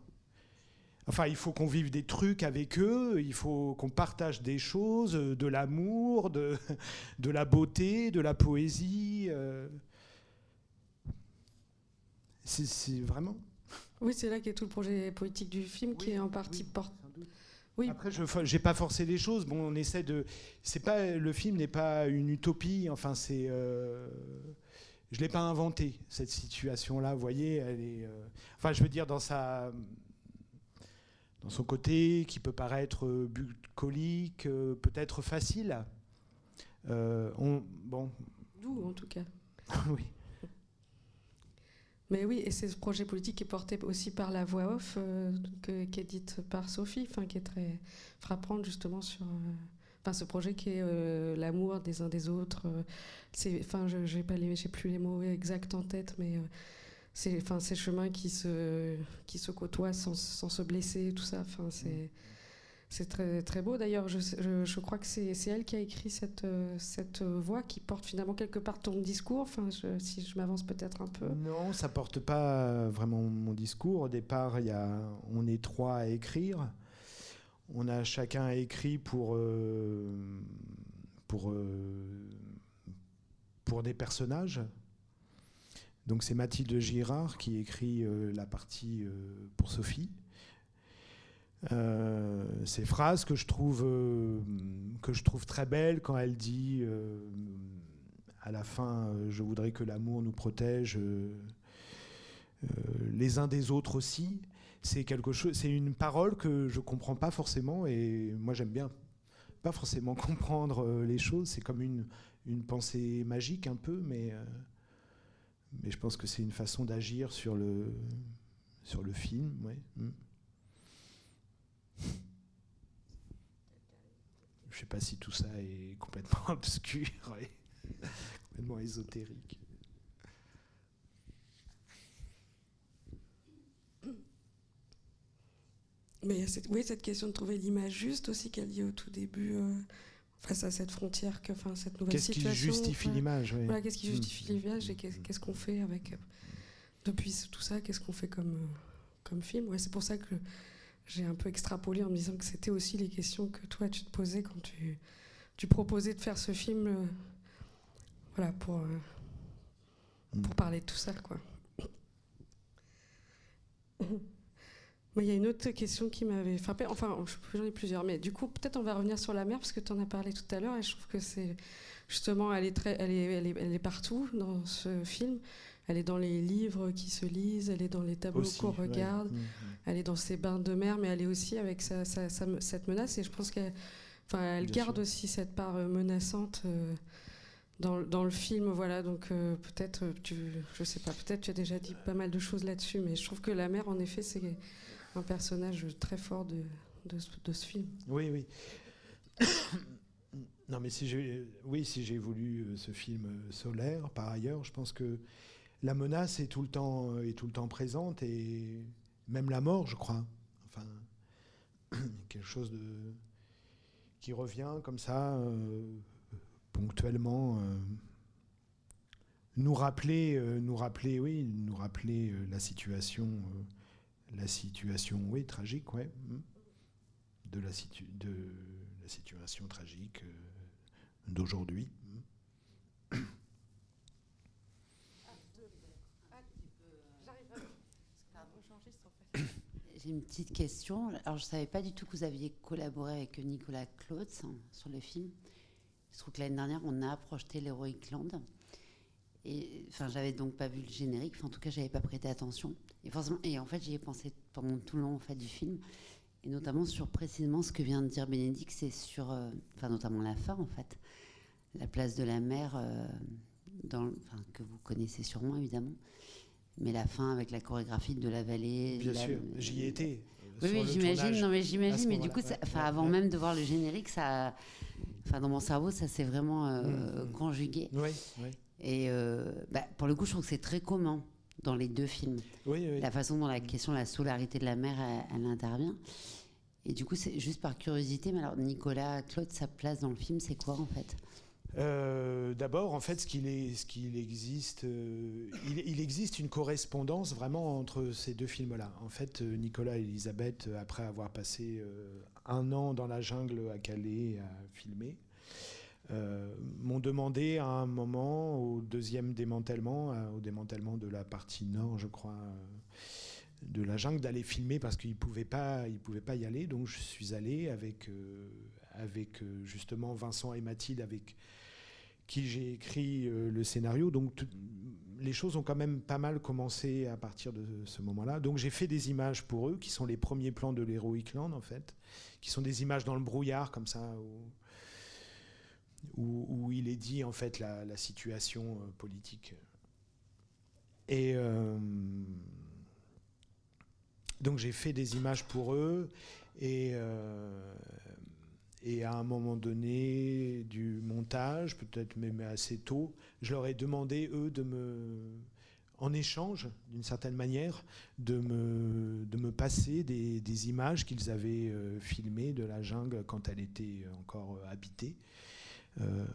Enfin, 1.09 1.25
il 1.25 1.35
faut 1.35 1.51
qu'on 1.51 1.65
vive 1.65 1.89
des 1.89 2.03
trucs 2.03 2.43
avec 2.43 2.77
eux, 2.77 3.19
il 3.19 3.33
faut 3.33 3.73
qu'on 3.79 3.89
partage 3.89 4.43
des 4.43 4.59
choses, 4.59 5.15
euh, 5.15 5.35
de 5.35 5.47
l'amour, 5.47 6.29
de, 6.29 6.55
de 7.19 7.31
la 7.31 7.45
beauté, 7.45 8.11
de 8.11 8.21
la 8.21 8.35
poésie. 8.35 9.25
Euh. 9.31 9.67
C'est 12.43 13.01
vraiment. 13.01 13.35
Oui, 14.01 14.13
c'est 14.13 14.29
là 14.29 14.39
qu'est 14.39 14.53
tout 14.53 14.65
le 14.65 14.69
projet 14.69 15.11
politique 15.11 15.49
du 15.49 15.63
film 15.63 15.95
qui 15.95 16.11
est 16.11 16.19
en 16.19 16.29
partie 16.29 16.63
porté. 16.63 16.93
Oui. 17.75 17.89
Après, 17.89 18.11
je 18.11 18.23
n'ai 18.23 18.59
pas 18.59 18.75
forcé 18.75 19.03
les 19.03 19.17
choses. 19.17 19.47
Bon, 19.47 19.59
on 19.59 19.73
essaie 19.73 20.03
de. 20.03 20.27
C'est 20.61 20.83
pas 20.83 21.07
le 21.07 21.33
film 21.33 21.57
n'est 21.57 21.67
pas 21.67 22.07
une 22.07 22.29
utopie. 22.29 22.87
Enfin, 22.87 23.15
c'est. 23.15 23.47
Euh, 23.49 24.07
je 25.11 25.19
l'ai 25.19 25.29
pas 25.29 25.41
inventé 25.41 25.99
cette 26.07 26.29
situation-là. 26.29 27.15
Vous 27.15 27.21
voyez, 27.21 27.55
elle 27.55 27.79
est. 27.79 28.07
Enfin, 28.57 28.73
je 28.73 28.83
veux 28.83 28.89
dire 28.89 29.07
dans 29.07 29.19
sa 29.19 29.71
dans 31.43 31.49
son 31.49 31.63
côté 31.63 32.25
qui 32.27 32.39
peut 32.39 32.51
paraître 32.51 33.05
euh, 33.05 33.27
bucolique, 33.27 34.45
euh, 34.45 34.75
peut-être 34.75 35.21
facile. 35.21 35.85
Euh, 36.89 37.31
on, 37.37 37.63
bon. 37.85 38.11
Doux, 38.61 38.83
en 38.83 38.93
tout 38.93 39.07
cas. 39.07 39.23
oui. 39.89 40.05
Mais 42.09 42.25
oui, 42.25 42.41
et 42.43 42.49
c'est 42.49 42.67
ce 42.67 42.75
projet 42.75 43.05
politique 43.05 43.35
qui 43.35 43.43
est 43.43 43.47
porté 43.47 43.79
aussi 43.83 44.09
par 44.09 44.31
la 44.31 44.43
voix 44.43 44.73
off, 44.73 44.97
qui 45.61 45.99
est 45.99 46.09
dite 46.09 46.41
par 46.49 46.67
Sophie, 46.67 47.07
qui 47.27 47.37
est 47.37 47.41
très 47.41 47.79
frappante 48.19 48.65
justement 48.65 48.99
sur 49.03 49.27
enfin, 50.01 50.13
ce 50.13 50.23
projet 50.23 50.55
qui 50.55 50.71
est 50.71 51.35
l'amour 51.35 51.79
des 51.81 52.01
uns 52.01 52.09
des 52.09 52.27
autres. 52.27 52.65
enfin, 53.59 53.87
je 53.87 53.97
n'ai 54.17 54.69
plus 54.71 54.89
les 54.89 54.97
mots 54.97 55.21
exacts 55.21 55.75
en 55.75 55.83
tête, 55.83 56.15
mais 56.17 56.39
c'est 57.13 57.37
enfin 57.41 57.59
ces 57.59 57.75
chemins 57.75 58.09
qui 58.09 58.29
se 58.29 58.95
qui 59.25 59.37
se 59.37 59.51
côtoient 59.51 59.93
sans, 59.93 60.15
sans 60.15 60.49
se 60.49 60.61
blesser 60.61 61.13
tout 61.15 61.23
ça 61.23 61.41
enfin 61.41 61.69
c'est 61.69 62.09
c'est 62.89 63.07
très, 63.07 63.43
très 63.43 63.61
beau. 63.61 63.77
D'ailleurs, 63.77 64.07
je, 64.07 64.17
je, 64.19 64.79
crois 64.79 64.97
que 64.97 65.05
c'est 65.05 65.31
elle 65.47 65.63
qui 65.63 65.75
a 65.75 65.79
écrit 65.79 66.09
cette, 66.09 66.45
cette 66.79 67.21
voix 67.21 67.61
qui 67.61 67.79
porte 67.79 68.03
finalement 68.03 68.33
quelque 68.33 68.57
part 68.57 68.79
ton 68.79 68.99
discours. 68.99 69.41
Enfin, 69.41 69.69
si 69.99 70.21
je 70.21 70.37
m'avance 70.37 70.63
peut-être 70.63 71.01
un 71.01 71.07
peu. 71.07 71.27
Non, 71.27 71.71
ça 71.71 71.87
porte 71.87 72.19
pas 72.19 72.89
vraiment 72.89 73.21
mon 73.21 73.53
discours. 73.53 74.01
Au 74.01 74.09
départ, 74.09 74.59
y 74.59 74.71
a, 74.71 75.01
on 75.31 75.45
est 75.45 75.61
trois 75.61 75.97
à 75.97 76.05
écrire. 76.07 76.67
On 77.75 77.87
a 77.87 78.03
chacun 78.03 78.49
écrit 78.49 78.97
pour, 78.97 79.35
euh, 79.35 80.11
pour, 81.27 81.51
euh, 81.51 82.25
pour 83.65 83.83
des 83.83 83.93
personnages. 83.93 84.61
Donc 86.09 86.23
c'est 86.23 86.35
Mathilde 86.35 86.77
Girard 86.79 87.37
qui 87.37 87.57
écrit 87.57 88.03
euh, 88.03 88.33
la 88.33 88.45
partie 88.45 89.03
euh, 89.03 89.49
pour 89.55 89.71
Sophie. 89.71 90.09
ces 92.65 92.85
phrases 92.85 93.23
que 93.25 93.35
je 93.35 93.45
trouve 93.45 93.81
que 95.01 95.13
je 95.13 95.23
trouve 95.23 95.45
très 95.45 95.65
belles 95.65 95.99
quand 96.01 96.17
elle 96.17 96.37
dit 96.37 96.85
à 98.41 98.51
la 98.51 98.63
fin 98.63 99.13
je 99.27 99.43
voudrais 99.43 99.71
que 99.71 99.83
l'amour 99.83 100.21
nous 100.21 100.31
protège 100.31 100.97
les 103.11 103.39
uns 103.39 103.49
des 103.49 103.71
autres 103.71 103.95
aussi 103.95 104.39
c'est 104.81 105.03
quelque 105.03 105.33
chose, 105.33 105.53
c'est 105.53 105.69
une 105.69 105.93
parole 105.93 106.37
que 106.37 106.69
je 106.69 106.79
comprends 106.79 107.15
pas 107.15 107.31
forcément 107.31 107.85
et 107.85 108.33
moi 108.39 108.53
j'aime 108.53 108.69
bien 108.69 108.89
pas 109.61 109.71
forcément 109.71 110.15
comprendre 110.27 110.83
euh, 110.83 111.05
les 111.05 111.17
choses. 111.17 111.49
C'est 111.49 111.61
comme 111.61 111.81
une, 111.81 112.05
une 112.45 112.63
pensée 112.63 113.23
magique 113.25 113.67
un 113.67 113.75
peu, 113.75 114.01
mais 114.05 114.31
euh, 114.31 114.43
mais 115.83 115.91
je 115.91 115.97
pense 115.97 116.17
que 116.17 116.27
c'est 116.27 116.41
une 116.41 116.51
façon 116.51 116.85
d'agir 116.85 117.31
sur 117.31 117.55
le 117.55 117.93
sur 118.83 119.03
le 119.03 119.13
film, 119.13 119.53
ouais. 119.63 119.77
Mm. 119.97 120.09
Je 124.71 124.79
sais 124.79 124.85
pas 124.85 124.99
si 124.99 125.17
tout 125.17 125.31
ça 125.31 125.47
est 125.57 125.97
complètement 125.99 126.39
obscur 126.47 127.09
et 127.39 127.51
complètement 128.49 128.79
ésotérique. 128.79 129.59
Mais 136.23 136.47
cette, 136.47 136.67
oui, 136.69 136.83
cette 136.83 137.01
question 137.01 137.27
de 137.27 137.31
trouver 137.31 137.57
l'image 137.57 137.93
juste 137.93 138.29
aussi 138.29 138.51
qu'elle 138.51 138.69
dit 138.69 138.83
au 138.83 138.91
tout 138.91 139.09
début, 139.09 139.53
euh, 139.55 139.73
face 140.41 140.63
à 140.63 140.71
cette 140.71 140.91
frontière, 140.91 141.41
que, 141.41 141.51
enfin, 141.51 141.75
cette 141.75 141.99
nouvelle 141.99 142.19
situation. 142.19 142.49
Qu'est-ce 142.49 142.59
qui 142.59 142.65
justifie 142.65 143.09
l'image 143.09 143.55
Voilà, 143.55 143.81
qu'est-ce 143.81 143.97
qui 143.97 144.07
justifie 144.07 144.51
mmh. 144.51 144.55
l'image 144.55 144.89
et 144.89 144.95
qu'est-ce 144.95 145.39
qu'on 145.39 145.53
fait 145.53 145.81
avec. 145.81 146.13
Euh, 146.13 146.17
depuis 147.05 147.33
tout 147.51 147.61
ça, 147.61 147.81
qu'est-ce 147.81 147.99
qu'on 147.99 148.11
fait 148.11 148.27
comme, 148.27 148.55
euh, 148.55 148.67
comme 149.23 149.41
film? 149.41 149.67
Ouais, 149.69 149.77
C'est 149.77 149.91
pour 149.91 150.03
ça 150.03 150.17
que 150.17 150.35
j'ai 151.05 151.25
un 151.25 151.35
peu 151.35 151.49
extrapolé 151.49 152.03
en 152.03 152.09
me 152.09 152.15
disant 152.15 152.35
que 152.35 152.45
c'était 152.45 152.71
aussi 152.71 152.97
les 152.97 153.09
questions 153.09 153.47
que 153.47 153.65
toi 153.67 153.89
tu 153.89 154.03
te 154.03 154.11
posais 154.11 154.43
quand 154.43 154.61
tu, 154.61 154.99
tu 155.57 155.65
proposais 155.67 156.13
de 156.13 156.21
faire 156.21 156.37
ce 156.37 156.51
film. 156.51 157.09
voilà, 158.35 158.51
pour, 158.53 158.85
pour 160.31 160.51
mmh. 160.51 160.55
parler 160.55 160.79
de 160.81 160.85
tout 160.85 160.95
ça, 160.95 161.13
quoi. 161.13 161.37
Il 165.17 165.25
y 165.25 165.31
a 165.31 165.33
une 165.33 165.47
autre 165.47 165.69
question 165.71 166.09
qui 166.09 166.25
m'avait 166.25 166.57
frappé. 166.57 166.85
Enfin, 166.85 167.17
j'en 167.53 167.63
ai 167.63 167.71
plusieurs, 167.71 168.03
mais 168.03 168.17
du 168.19 168.31
coup, 168.31 168.47
peut-être 168.47 168.77
on 168.77 168.83
va 168.83 168.93
revenir 168.93 169.17
sur 169.19 169.33
la 169.33 169.45
mer 169.45 169.59
parce 169.59 169.71
que 169.71 169.79
tu 169.79 169.91
en 169.91 169.99
as 169.99 170.05
parlé 170.05 170.33
tout 170.33 170.55
à 170.55 170.59
l'heure 170.59 170.75
et 170.75 170.81
je 170.81 170.91
trouve 170.91 171.07
que 171.07 171.19
c'est 171.19 171.55
justement, 172.07 172.53
elle 172.53 172.65
est, 172.65 172.75
très, 172.75 172.95
elle, 172.99 173.11
est, 173.11 173.33
elle, 173.33 173.47
est, 173.47 173.55
elle 173.57 173.73
est, 173.73 173.79
partout 173.79 174.29
dans 174.33 174.65
ce 174.65 175.03
film. 175.03 175.39
Elle 175.87 175.97
est 175.97 176.03
dans 176.03 176.19
les 176.19 176.41
livres 176.41 176.91
qui 176.91 177.09
se 177.09 177.25
lisent, 177.25 177.71
elle 177.71 177.81
est 177.81 177.89
dans 177.89 178.03
les 178.03 178.15
tableaux 178.15 178.47
qu'on 178.59 178.69
regarde, 178.69 179.31
mmh, 179.31 179.37
mmh. 179.37 179.77
elle 179.87 179.97
est 179.97 180.03
dans 180.03 180.15
ses 180.15 180.37
bains 180.37 180.59
de 180.59 180.75
mer, 180.75 180.99
mais 180.99 181.07
elle 181.07 181.21
est 181.23 181.25
aussi 181.25 181.57
avec 181.57 181.81
sa, 181.81 182.05
cette 182.05 182.87
menace 182.87 183.17
et 183.17 183.23
je 183.23 183.31
pense 183.31 183.49
qu'elle 183.49 183.73
enfin, 184.27 184.43
elle 184.57 184.67
garde 184.67 184.99
aussi 184.99 185.27
cette 185.27 185.55
part 185.55 185.75
euh, 185.75 185.87
menaçante. 185.87 186.61
Euh, 186.65 186.93
dans, 187.79 188.01
dans, 188.01 188.25
le 188.25 188.29
film, 188.29 188.69
voilà, 188.71 189.01
donc 189.01 189.27
euh, 189.31 189.55
peut-être, 189.55 190.03
tu, 190.21 190.35
je 190.73 190.83
sais 190.83 190.99
pas, 190.99 191.11
peut-être 191.11 191.39
tu 191.39 191.49
as 191.49 191.53
déjà 191.53 191.79
dit 191.79 191.95
pas 192.05 192.13
mal 192.13 192.29
de 192.29 192.37
choses 192.37 192.65
là-dessus, 192.65 192.99
mais 192.99 193.15
je 193.15 193.23
trouve 193.23 193.39
que 193.39 193.51
la 193.51 193.69
mer, 193.69 193.87
en 193.87 193.97
effet, 193.99 194.21
c'est 194.21 194.41
un 195.15 195.21
personnage 195.21 195.87
très 195.99 196.17
fort 196.17 196.45
de, 196.45 196.63
ce 197.51 197.65
film. 197.65 197.87
Oui, 198.07 198.29
oui. 198.29 198.45
non, 200.69 200.79
mais 200.79 200.89
si 200.89 201.07
j'ai, 201.07 201.47
oui, 201.65 201.85
si 201.85 202.17
voulu 202.17 202.65
euh, 202.65 202.77
ce 202.77 202.91
film 202.91 203.25
euh, 203.25 203.51
solaire, 203.51 204.09
par 204.11 204.29
ailleurs, 204.29 204.63
je 204.63 204.71
pense 204.71 204.93
que 204.93 205.19
la 205.81 205.95
menace 205.95 206.39
est 206.39 206.47
tout 206.47 206.61
le 206.61 206.67
temps, 206.67 207.11
euh, 207.11 207.27
est 207.27 207.33
tout 207.33 207.47
le 207.47 207.51
temps 207.51 207.67
présente 207.67 208.21
et 208.21 208.83
même 209.27 209.49
la 209.49 209.61
mort, 209.61 209.87
je 209.87 209.95
crois. 209.95 210.25
Enfin, 210.67 210.85
quelque 212.29 212.45
chose 212.47 212.71
de 212.71 212.79
qui 214.21 214.33
revient 214.33 214.73
comme 214.83 214.99
ça 214.99 215.41
ponctuellement. 216.73 217.57
nous 219.55 219.73
rappeler, 219.73 220.37
nous 220.59 220.75
rappeler, 220.75 221.21
oui, 221.21 221.45
nous 221.45 221.73
rappeler 221.73 222.33
la 222.51 222.59
situation 222.59 223.41
la 224.35 224.47
situation, 224.47 225.19
oui, 225.27 225.45
tragique, 225.45 225.93
ouais, 225.93 226.11
hmm, 226.27 226.39
de 227.45 227.59
la, 227.59 227.69
de 227.69 228.53
la 229.01 229.07
situation 229.07 229.67
tragique 229.67 230.23
euh, 230.23 230.31
d'aujourd'hui. 231.27 231.87
Hmm. 232.03 232.19
J'ai 239.95 240.11
une 240.11 240.21
petite 240.21 240.53
question. 240.53 241.09
Alors, 241.25 241.37
je 241.37 241.43
ne 241.43 241.49
savais 241.49 241.65
pas 241.65 241.81
du 241.81 241.91
tout 241.91 242.05
que 242.05 242.15
vous 242.15 242.23
aviez 242.23 242.51
collaboré 242.61 243.17
avec 243.17 243.37
Nicolas 243.39 243.85
Claude 243.85 244.29
sur 244.71 244.89
le 244.89 245.01
film. 245.01 245.29
Je 246.13 246.19
trouve 246.19 246.33
que 246.33 246.39
l'année 246.39 246.55
dernière, 246.55 246.79
on 246.85 247.01
a 247.01 247.17
projeté 247.17 247.59
l'Heroic 247.59 248.09
Land. 248.11 248.41
Et 249.45 249.85
enfin, 249.87 250.09
j'avais 250.09 250.33
donc 250.33 250.55
pas 250.55 250.67
vu 250.67 250.81
le 250.81 250.87
générique. 250.87 251.35
en 251.43 251.49
tout 251.49 251.59
cas, 251.59 251.69
j'avais 251.69 251.89
pas 251.89 252.01
prêté 252.01 252.27
attention. 252.27 252.73
Et 253.03 253.09
forcément, 253.09 253.39
et 253.43 253.57
en 253.57 253.65
fait, 253.65 253.81
j'y 253.81 253.93
ai 253.93 253.99
pensé 253.99 254.33
pendant 254.53 254.77
tout 254.77 254.97
le 254.97 255.03
long 255.03 255.15
en 255.15 255.19
fait 255.19 255.35
du 255.35 255.47
film, 255.47 255.79
et 256.43 256.49
notamment 256.49 256.85
sur 256.85 257.07
précisément 257.07 257.61
ce 257.61 257.71
que 257.71 257.83
vient 257.83 258.01
de 258.01 258.07
dire 258.07 258.27
Bénédicte, 258.27 258.73
c'est 258.75 258.91
sur, 258.91 259.31
euh, 259.31 259.49
enfin 259.75 259.89
notamment 259.89 260.21
la 260.21 260.35
fin 260.35 260.55
en 260.55 260.65
fait, 260.65 260.97
la 261.75 261.87
place 261.87 262.15
de 262.15 262.23
la 262.23 262.39
mer, 262.39 262.75
euh, 262.75 263.07
dans, 263.85 264.07
enfin, 264.07 264.43
que 264.53 264.63
vous 264.63 264.77
connaissez 264.83 265.23
sûrement 265.23 265.55
évidemment, 265.55 265.93
mais 266.77 266.91
la 266.91 267.05
fin 267.05 267.33
avec 267.33 267.51
la 267.51 267.61
chorégraphie 267.61 268.15
de 268.15 268.29
la 268.29 268.43
vallée. 268.43 268.97
Bien 268.99 269.13
sûr, 269.13 269.39
j'y 269.57 269.83
ai 269.83 269.87
été. 269.87 270.23
Oui, 270.61 270.69
oui 270.73 270.85
j'imagine. 270.85 271.39
Non, 271.39 271.49
mais 271.49 271.61
j'imagine. 271.61 272.09
Mais 272.09 272.17
du 272.17 272.29
coup, 272.29 272.41
enfin, 272.63 272.81
avant 272.81 273.05
même 273.05 273.29
de 273.29 273.37
voir 273.37 273.55
le 273.55 273.63
générique, 273.63 274.09
ça, 274.09 274.53
enfin, 275.25 275.39
dans 275.39 275.49
mon 275.49 275.59
cerveau, 275.59 275.91
ça 275.91 276.07
s'est 276.07 276.23
vraiment 276.23 276.67
euh, 276.67 276.83
mm, 276.83 277.23
mm. 277.23 277.31
conjugué. 277.31 277.89
Oui, 277.93 278.09
oui. 278.39 278.49
Et 278.81 279.09
bah, 279.71 279.83
pour 279.97 280.07
le 280.07 280.15
coup, 280.15 280.25
je 280.25 280.31
trouve 280.31 280.43
que 280.43 280.49
c'est 280.49 280.57
très 280.57 280.79
commun 280.79 281.23
dans 281.63 281.75
les 281.75 281.87
deux 281.87 282.07
films. 282.07 282.39
La 282.65 283.11
façon 283.11 283.37
dont 283.37 283.47
la 283.47 283.59
question 283.59 283.91
de 283.91 283.97
la 283.97 284.05
solarité 284.05 284.59
de 284.59 284.65
la 284.65 284.75
mer, 284.75 284.95
elle, 285.33 285.45
intervient. 285.45 285.95
Et 286.85 286.93
du 286.93 287.05
coup, 287.05 287.15
c'est 287.15 287.39
juste 287.39 287.61
par 287.61 287.77
curiosité, 287.77 288.31
mais 288.31 288.39
alors 288.39 288.57
Nicolas, 288.57 289.21
Claude, 289.21 289.51
sa 289.51 289.67
place 289.67 289.99
dans 289.99 290.09
le 290.09 290.15
film, 290.15 290.39
c'est 290.39 290.55
quoi 290.55 290.79
en 290.79 290.87
fait? 290.87 291.15
Euh, 291.77 292.53
D'abord, 292.55 292.93
en 292.93 292.99
fait, 292.99 293.19
ce 293.19 293.27
qu'il 293.27 293.43
qu'il 293.87 294.17
existe, 294.17 294.85
euh, 294.85 295.51
il, 295.67 295.99
existe 295.99 296.39
une 296.39 296.49
correspondance 296.49 297.35
vraiment 297.35 297.77
entre 297.77 298.11
ces 298.11 298.33
deux 298.33 298.47
films-là. 298.47 298.91
En 299.03 299.09
fait, 299.09 299.41
euh, 299.41 299.55
Nicolas 299.55 299.97
et 299.97 300.01
Elisabeth, 300.01 300.69
après 300.79 301.03
avoir 301.03 301.29
passé 301.29 301.83
un 302.45 302.71
an 302.71 302.93
dans 302.93 303.07
la 303.07 303.21
jungle 303.21 303.69
à 303.71 303.77
Calais 303.77 304.39
à 304.39 304.49
filmer, 304.73 305.17
euh, 306.11 306.55
m'ont 306.89 306.99
demandé 306.99 307.59
à 307.59 307.67
un 307.67 307.85
moment, 307.85 308.59
au 308.59 308.81
deuxième 308.81 309.33
démantèlement, 309.33 310.11
euh, 310.11 310.31
au 310.31 310.39
démantèlement 310.39 310.97
de 310.97 311.07
la 311.07 311.23
partie 311.23 311.65
nord, 311.65 311.99
je 311.99 312.07
crois, 312.07 312.33
euh, 312.33 312.55
de 313.61 313.83
la 313.83 313.95
jungle, 313.95 314.21
d'aller 314.21 314.41
filmer 314.41 314.79
parce 314.79 314.97
qu'ils 314.97 315.11
ne 315.11 315.15
pouvaient, 315.15 315.45
pas, 315.45 315.83
pouvaient 316.03 316.19
pas 316.19 316.35
y 316.35 316.45
aller. 316.45 316.65
Donc 316.65 316.87
je 316.87 316.97
suis 316.97 317.35
allé 317.35 317.69
avec, 317.69 318.09
avec 318.93 319.43
justement 319.65 320.13
Vincent 320.13 320.53
et 320.53 320.61
Mathilde, 320.61 321.01
avec 321.01 321.35
qui 322.25 322.47
j'ai 322.47 322.73
écrit 322.73 323.27
le 323.27 323.63
scénario. 323.63 324.11
Donc 324.11 324.33
les 325.19 325.33
choses 325.33 325.57
ont 325.57 325.63
quand 325.63 325.75
même 325.75 326.01
pas 326.01 326.17
mal 326.17 326.39
commencé 326.39 327.07
à 327.07 327.17
partir 327.17 327.51
de 327.51 327.65
ce 327.85 328.01
moment-là. 328.01 328.39
Donc 328.39 328.57
j'ai 328.57 328.69
fait 328.69 328.87
des 328.87 329.09
images 329.09 329.43
pour 329.43 329.69
eux, 329.69 329.77
qui 329.77 329.89
sont 329.89 330.05
les 330.05 330.17
premiers 330.17 330.51
plans 330.51 330.71
de 330.71 330.81
l'Heroic 330.81 331.33
Land, 331.33 331.51
en 331.51 331.61
fait, 331.61 331.93
qui 332.41 332.49
sont 332.49 332.61
des 332.61 332.81
images 332.81 333.03
dans 333.03 333.15
le 333.15 333.21
brouillard, 333.21 333.71
comme 333.71 333.87
ça, 333.87 334.15
il 336.71 336.87
est 336.87 336.95
dit 336.95 337.23
en 337.23 337.31
fait 337.31 337.59
la, 337.59 337.97
situation 337.97 338.77
euh, 338.81 338.91
politique. 338.97 339.53
Et 341.07 341.33
euh, 341.35 341.77
donc 344.41 344.59
j'ai 344.59 344.71
fait 344.71 344.93
des 344.93 345.15
images 345.15 345.43
pour 345.43 345.73
eux 345.73 346.11
et, 346.61 346.91
euh, 346.93 347.73
et 348.83 349.03
à 349.03 349.13
un 349.15 349.23
moment 349.23 349.55
donné 349.55 350.63
du 350.69 351.01
montage, 351.01 351.77
peut-être 351.77 352.15
même 352.15 352.41
assez 352.41 352.77
tôt, 352.77 353.13
je 353.41 353.53
leur 353.53 353.65
ai 353.65 353.73
demandé 353.73 354.29
eux 354.33 354.51
de 354.51 354.63
me 354.63 355.19
en 356.01 356.13
échange, 356.13 356.69
d'une 356.91 357.03
certaine 357.03 357.35
manière, 357.35 357.83
de 358.19 358.39
me, 358.39 359.25
de 359.25 359.37
me 359.37 359.51
passer 359.51 360.01
des 360.03 360.69
images 360.69 361.05
qu'ils 361.05 361.29
avaient 361.29 361.73
filmées 361.99 362.53
de 362.53 362.63
la 362.63 362.81
jungle 362.81 363.21
quand 363.27 363.49
elle 363.49 363.59
était 363.59 364.05
encore 364.17 364.61
habitée. 364.71 365.17
Euh, 366.01 366.25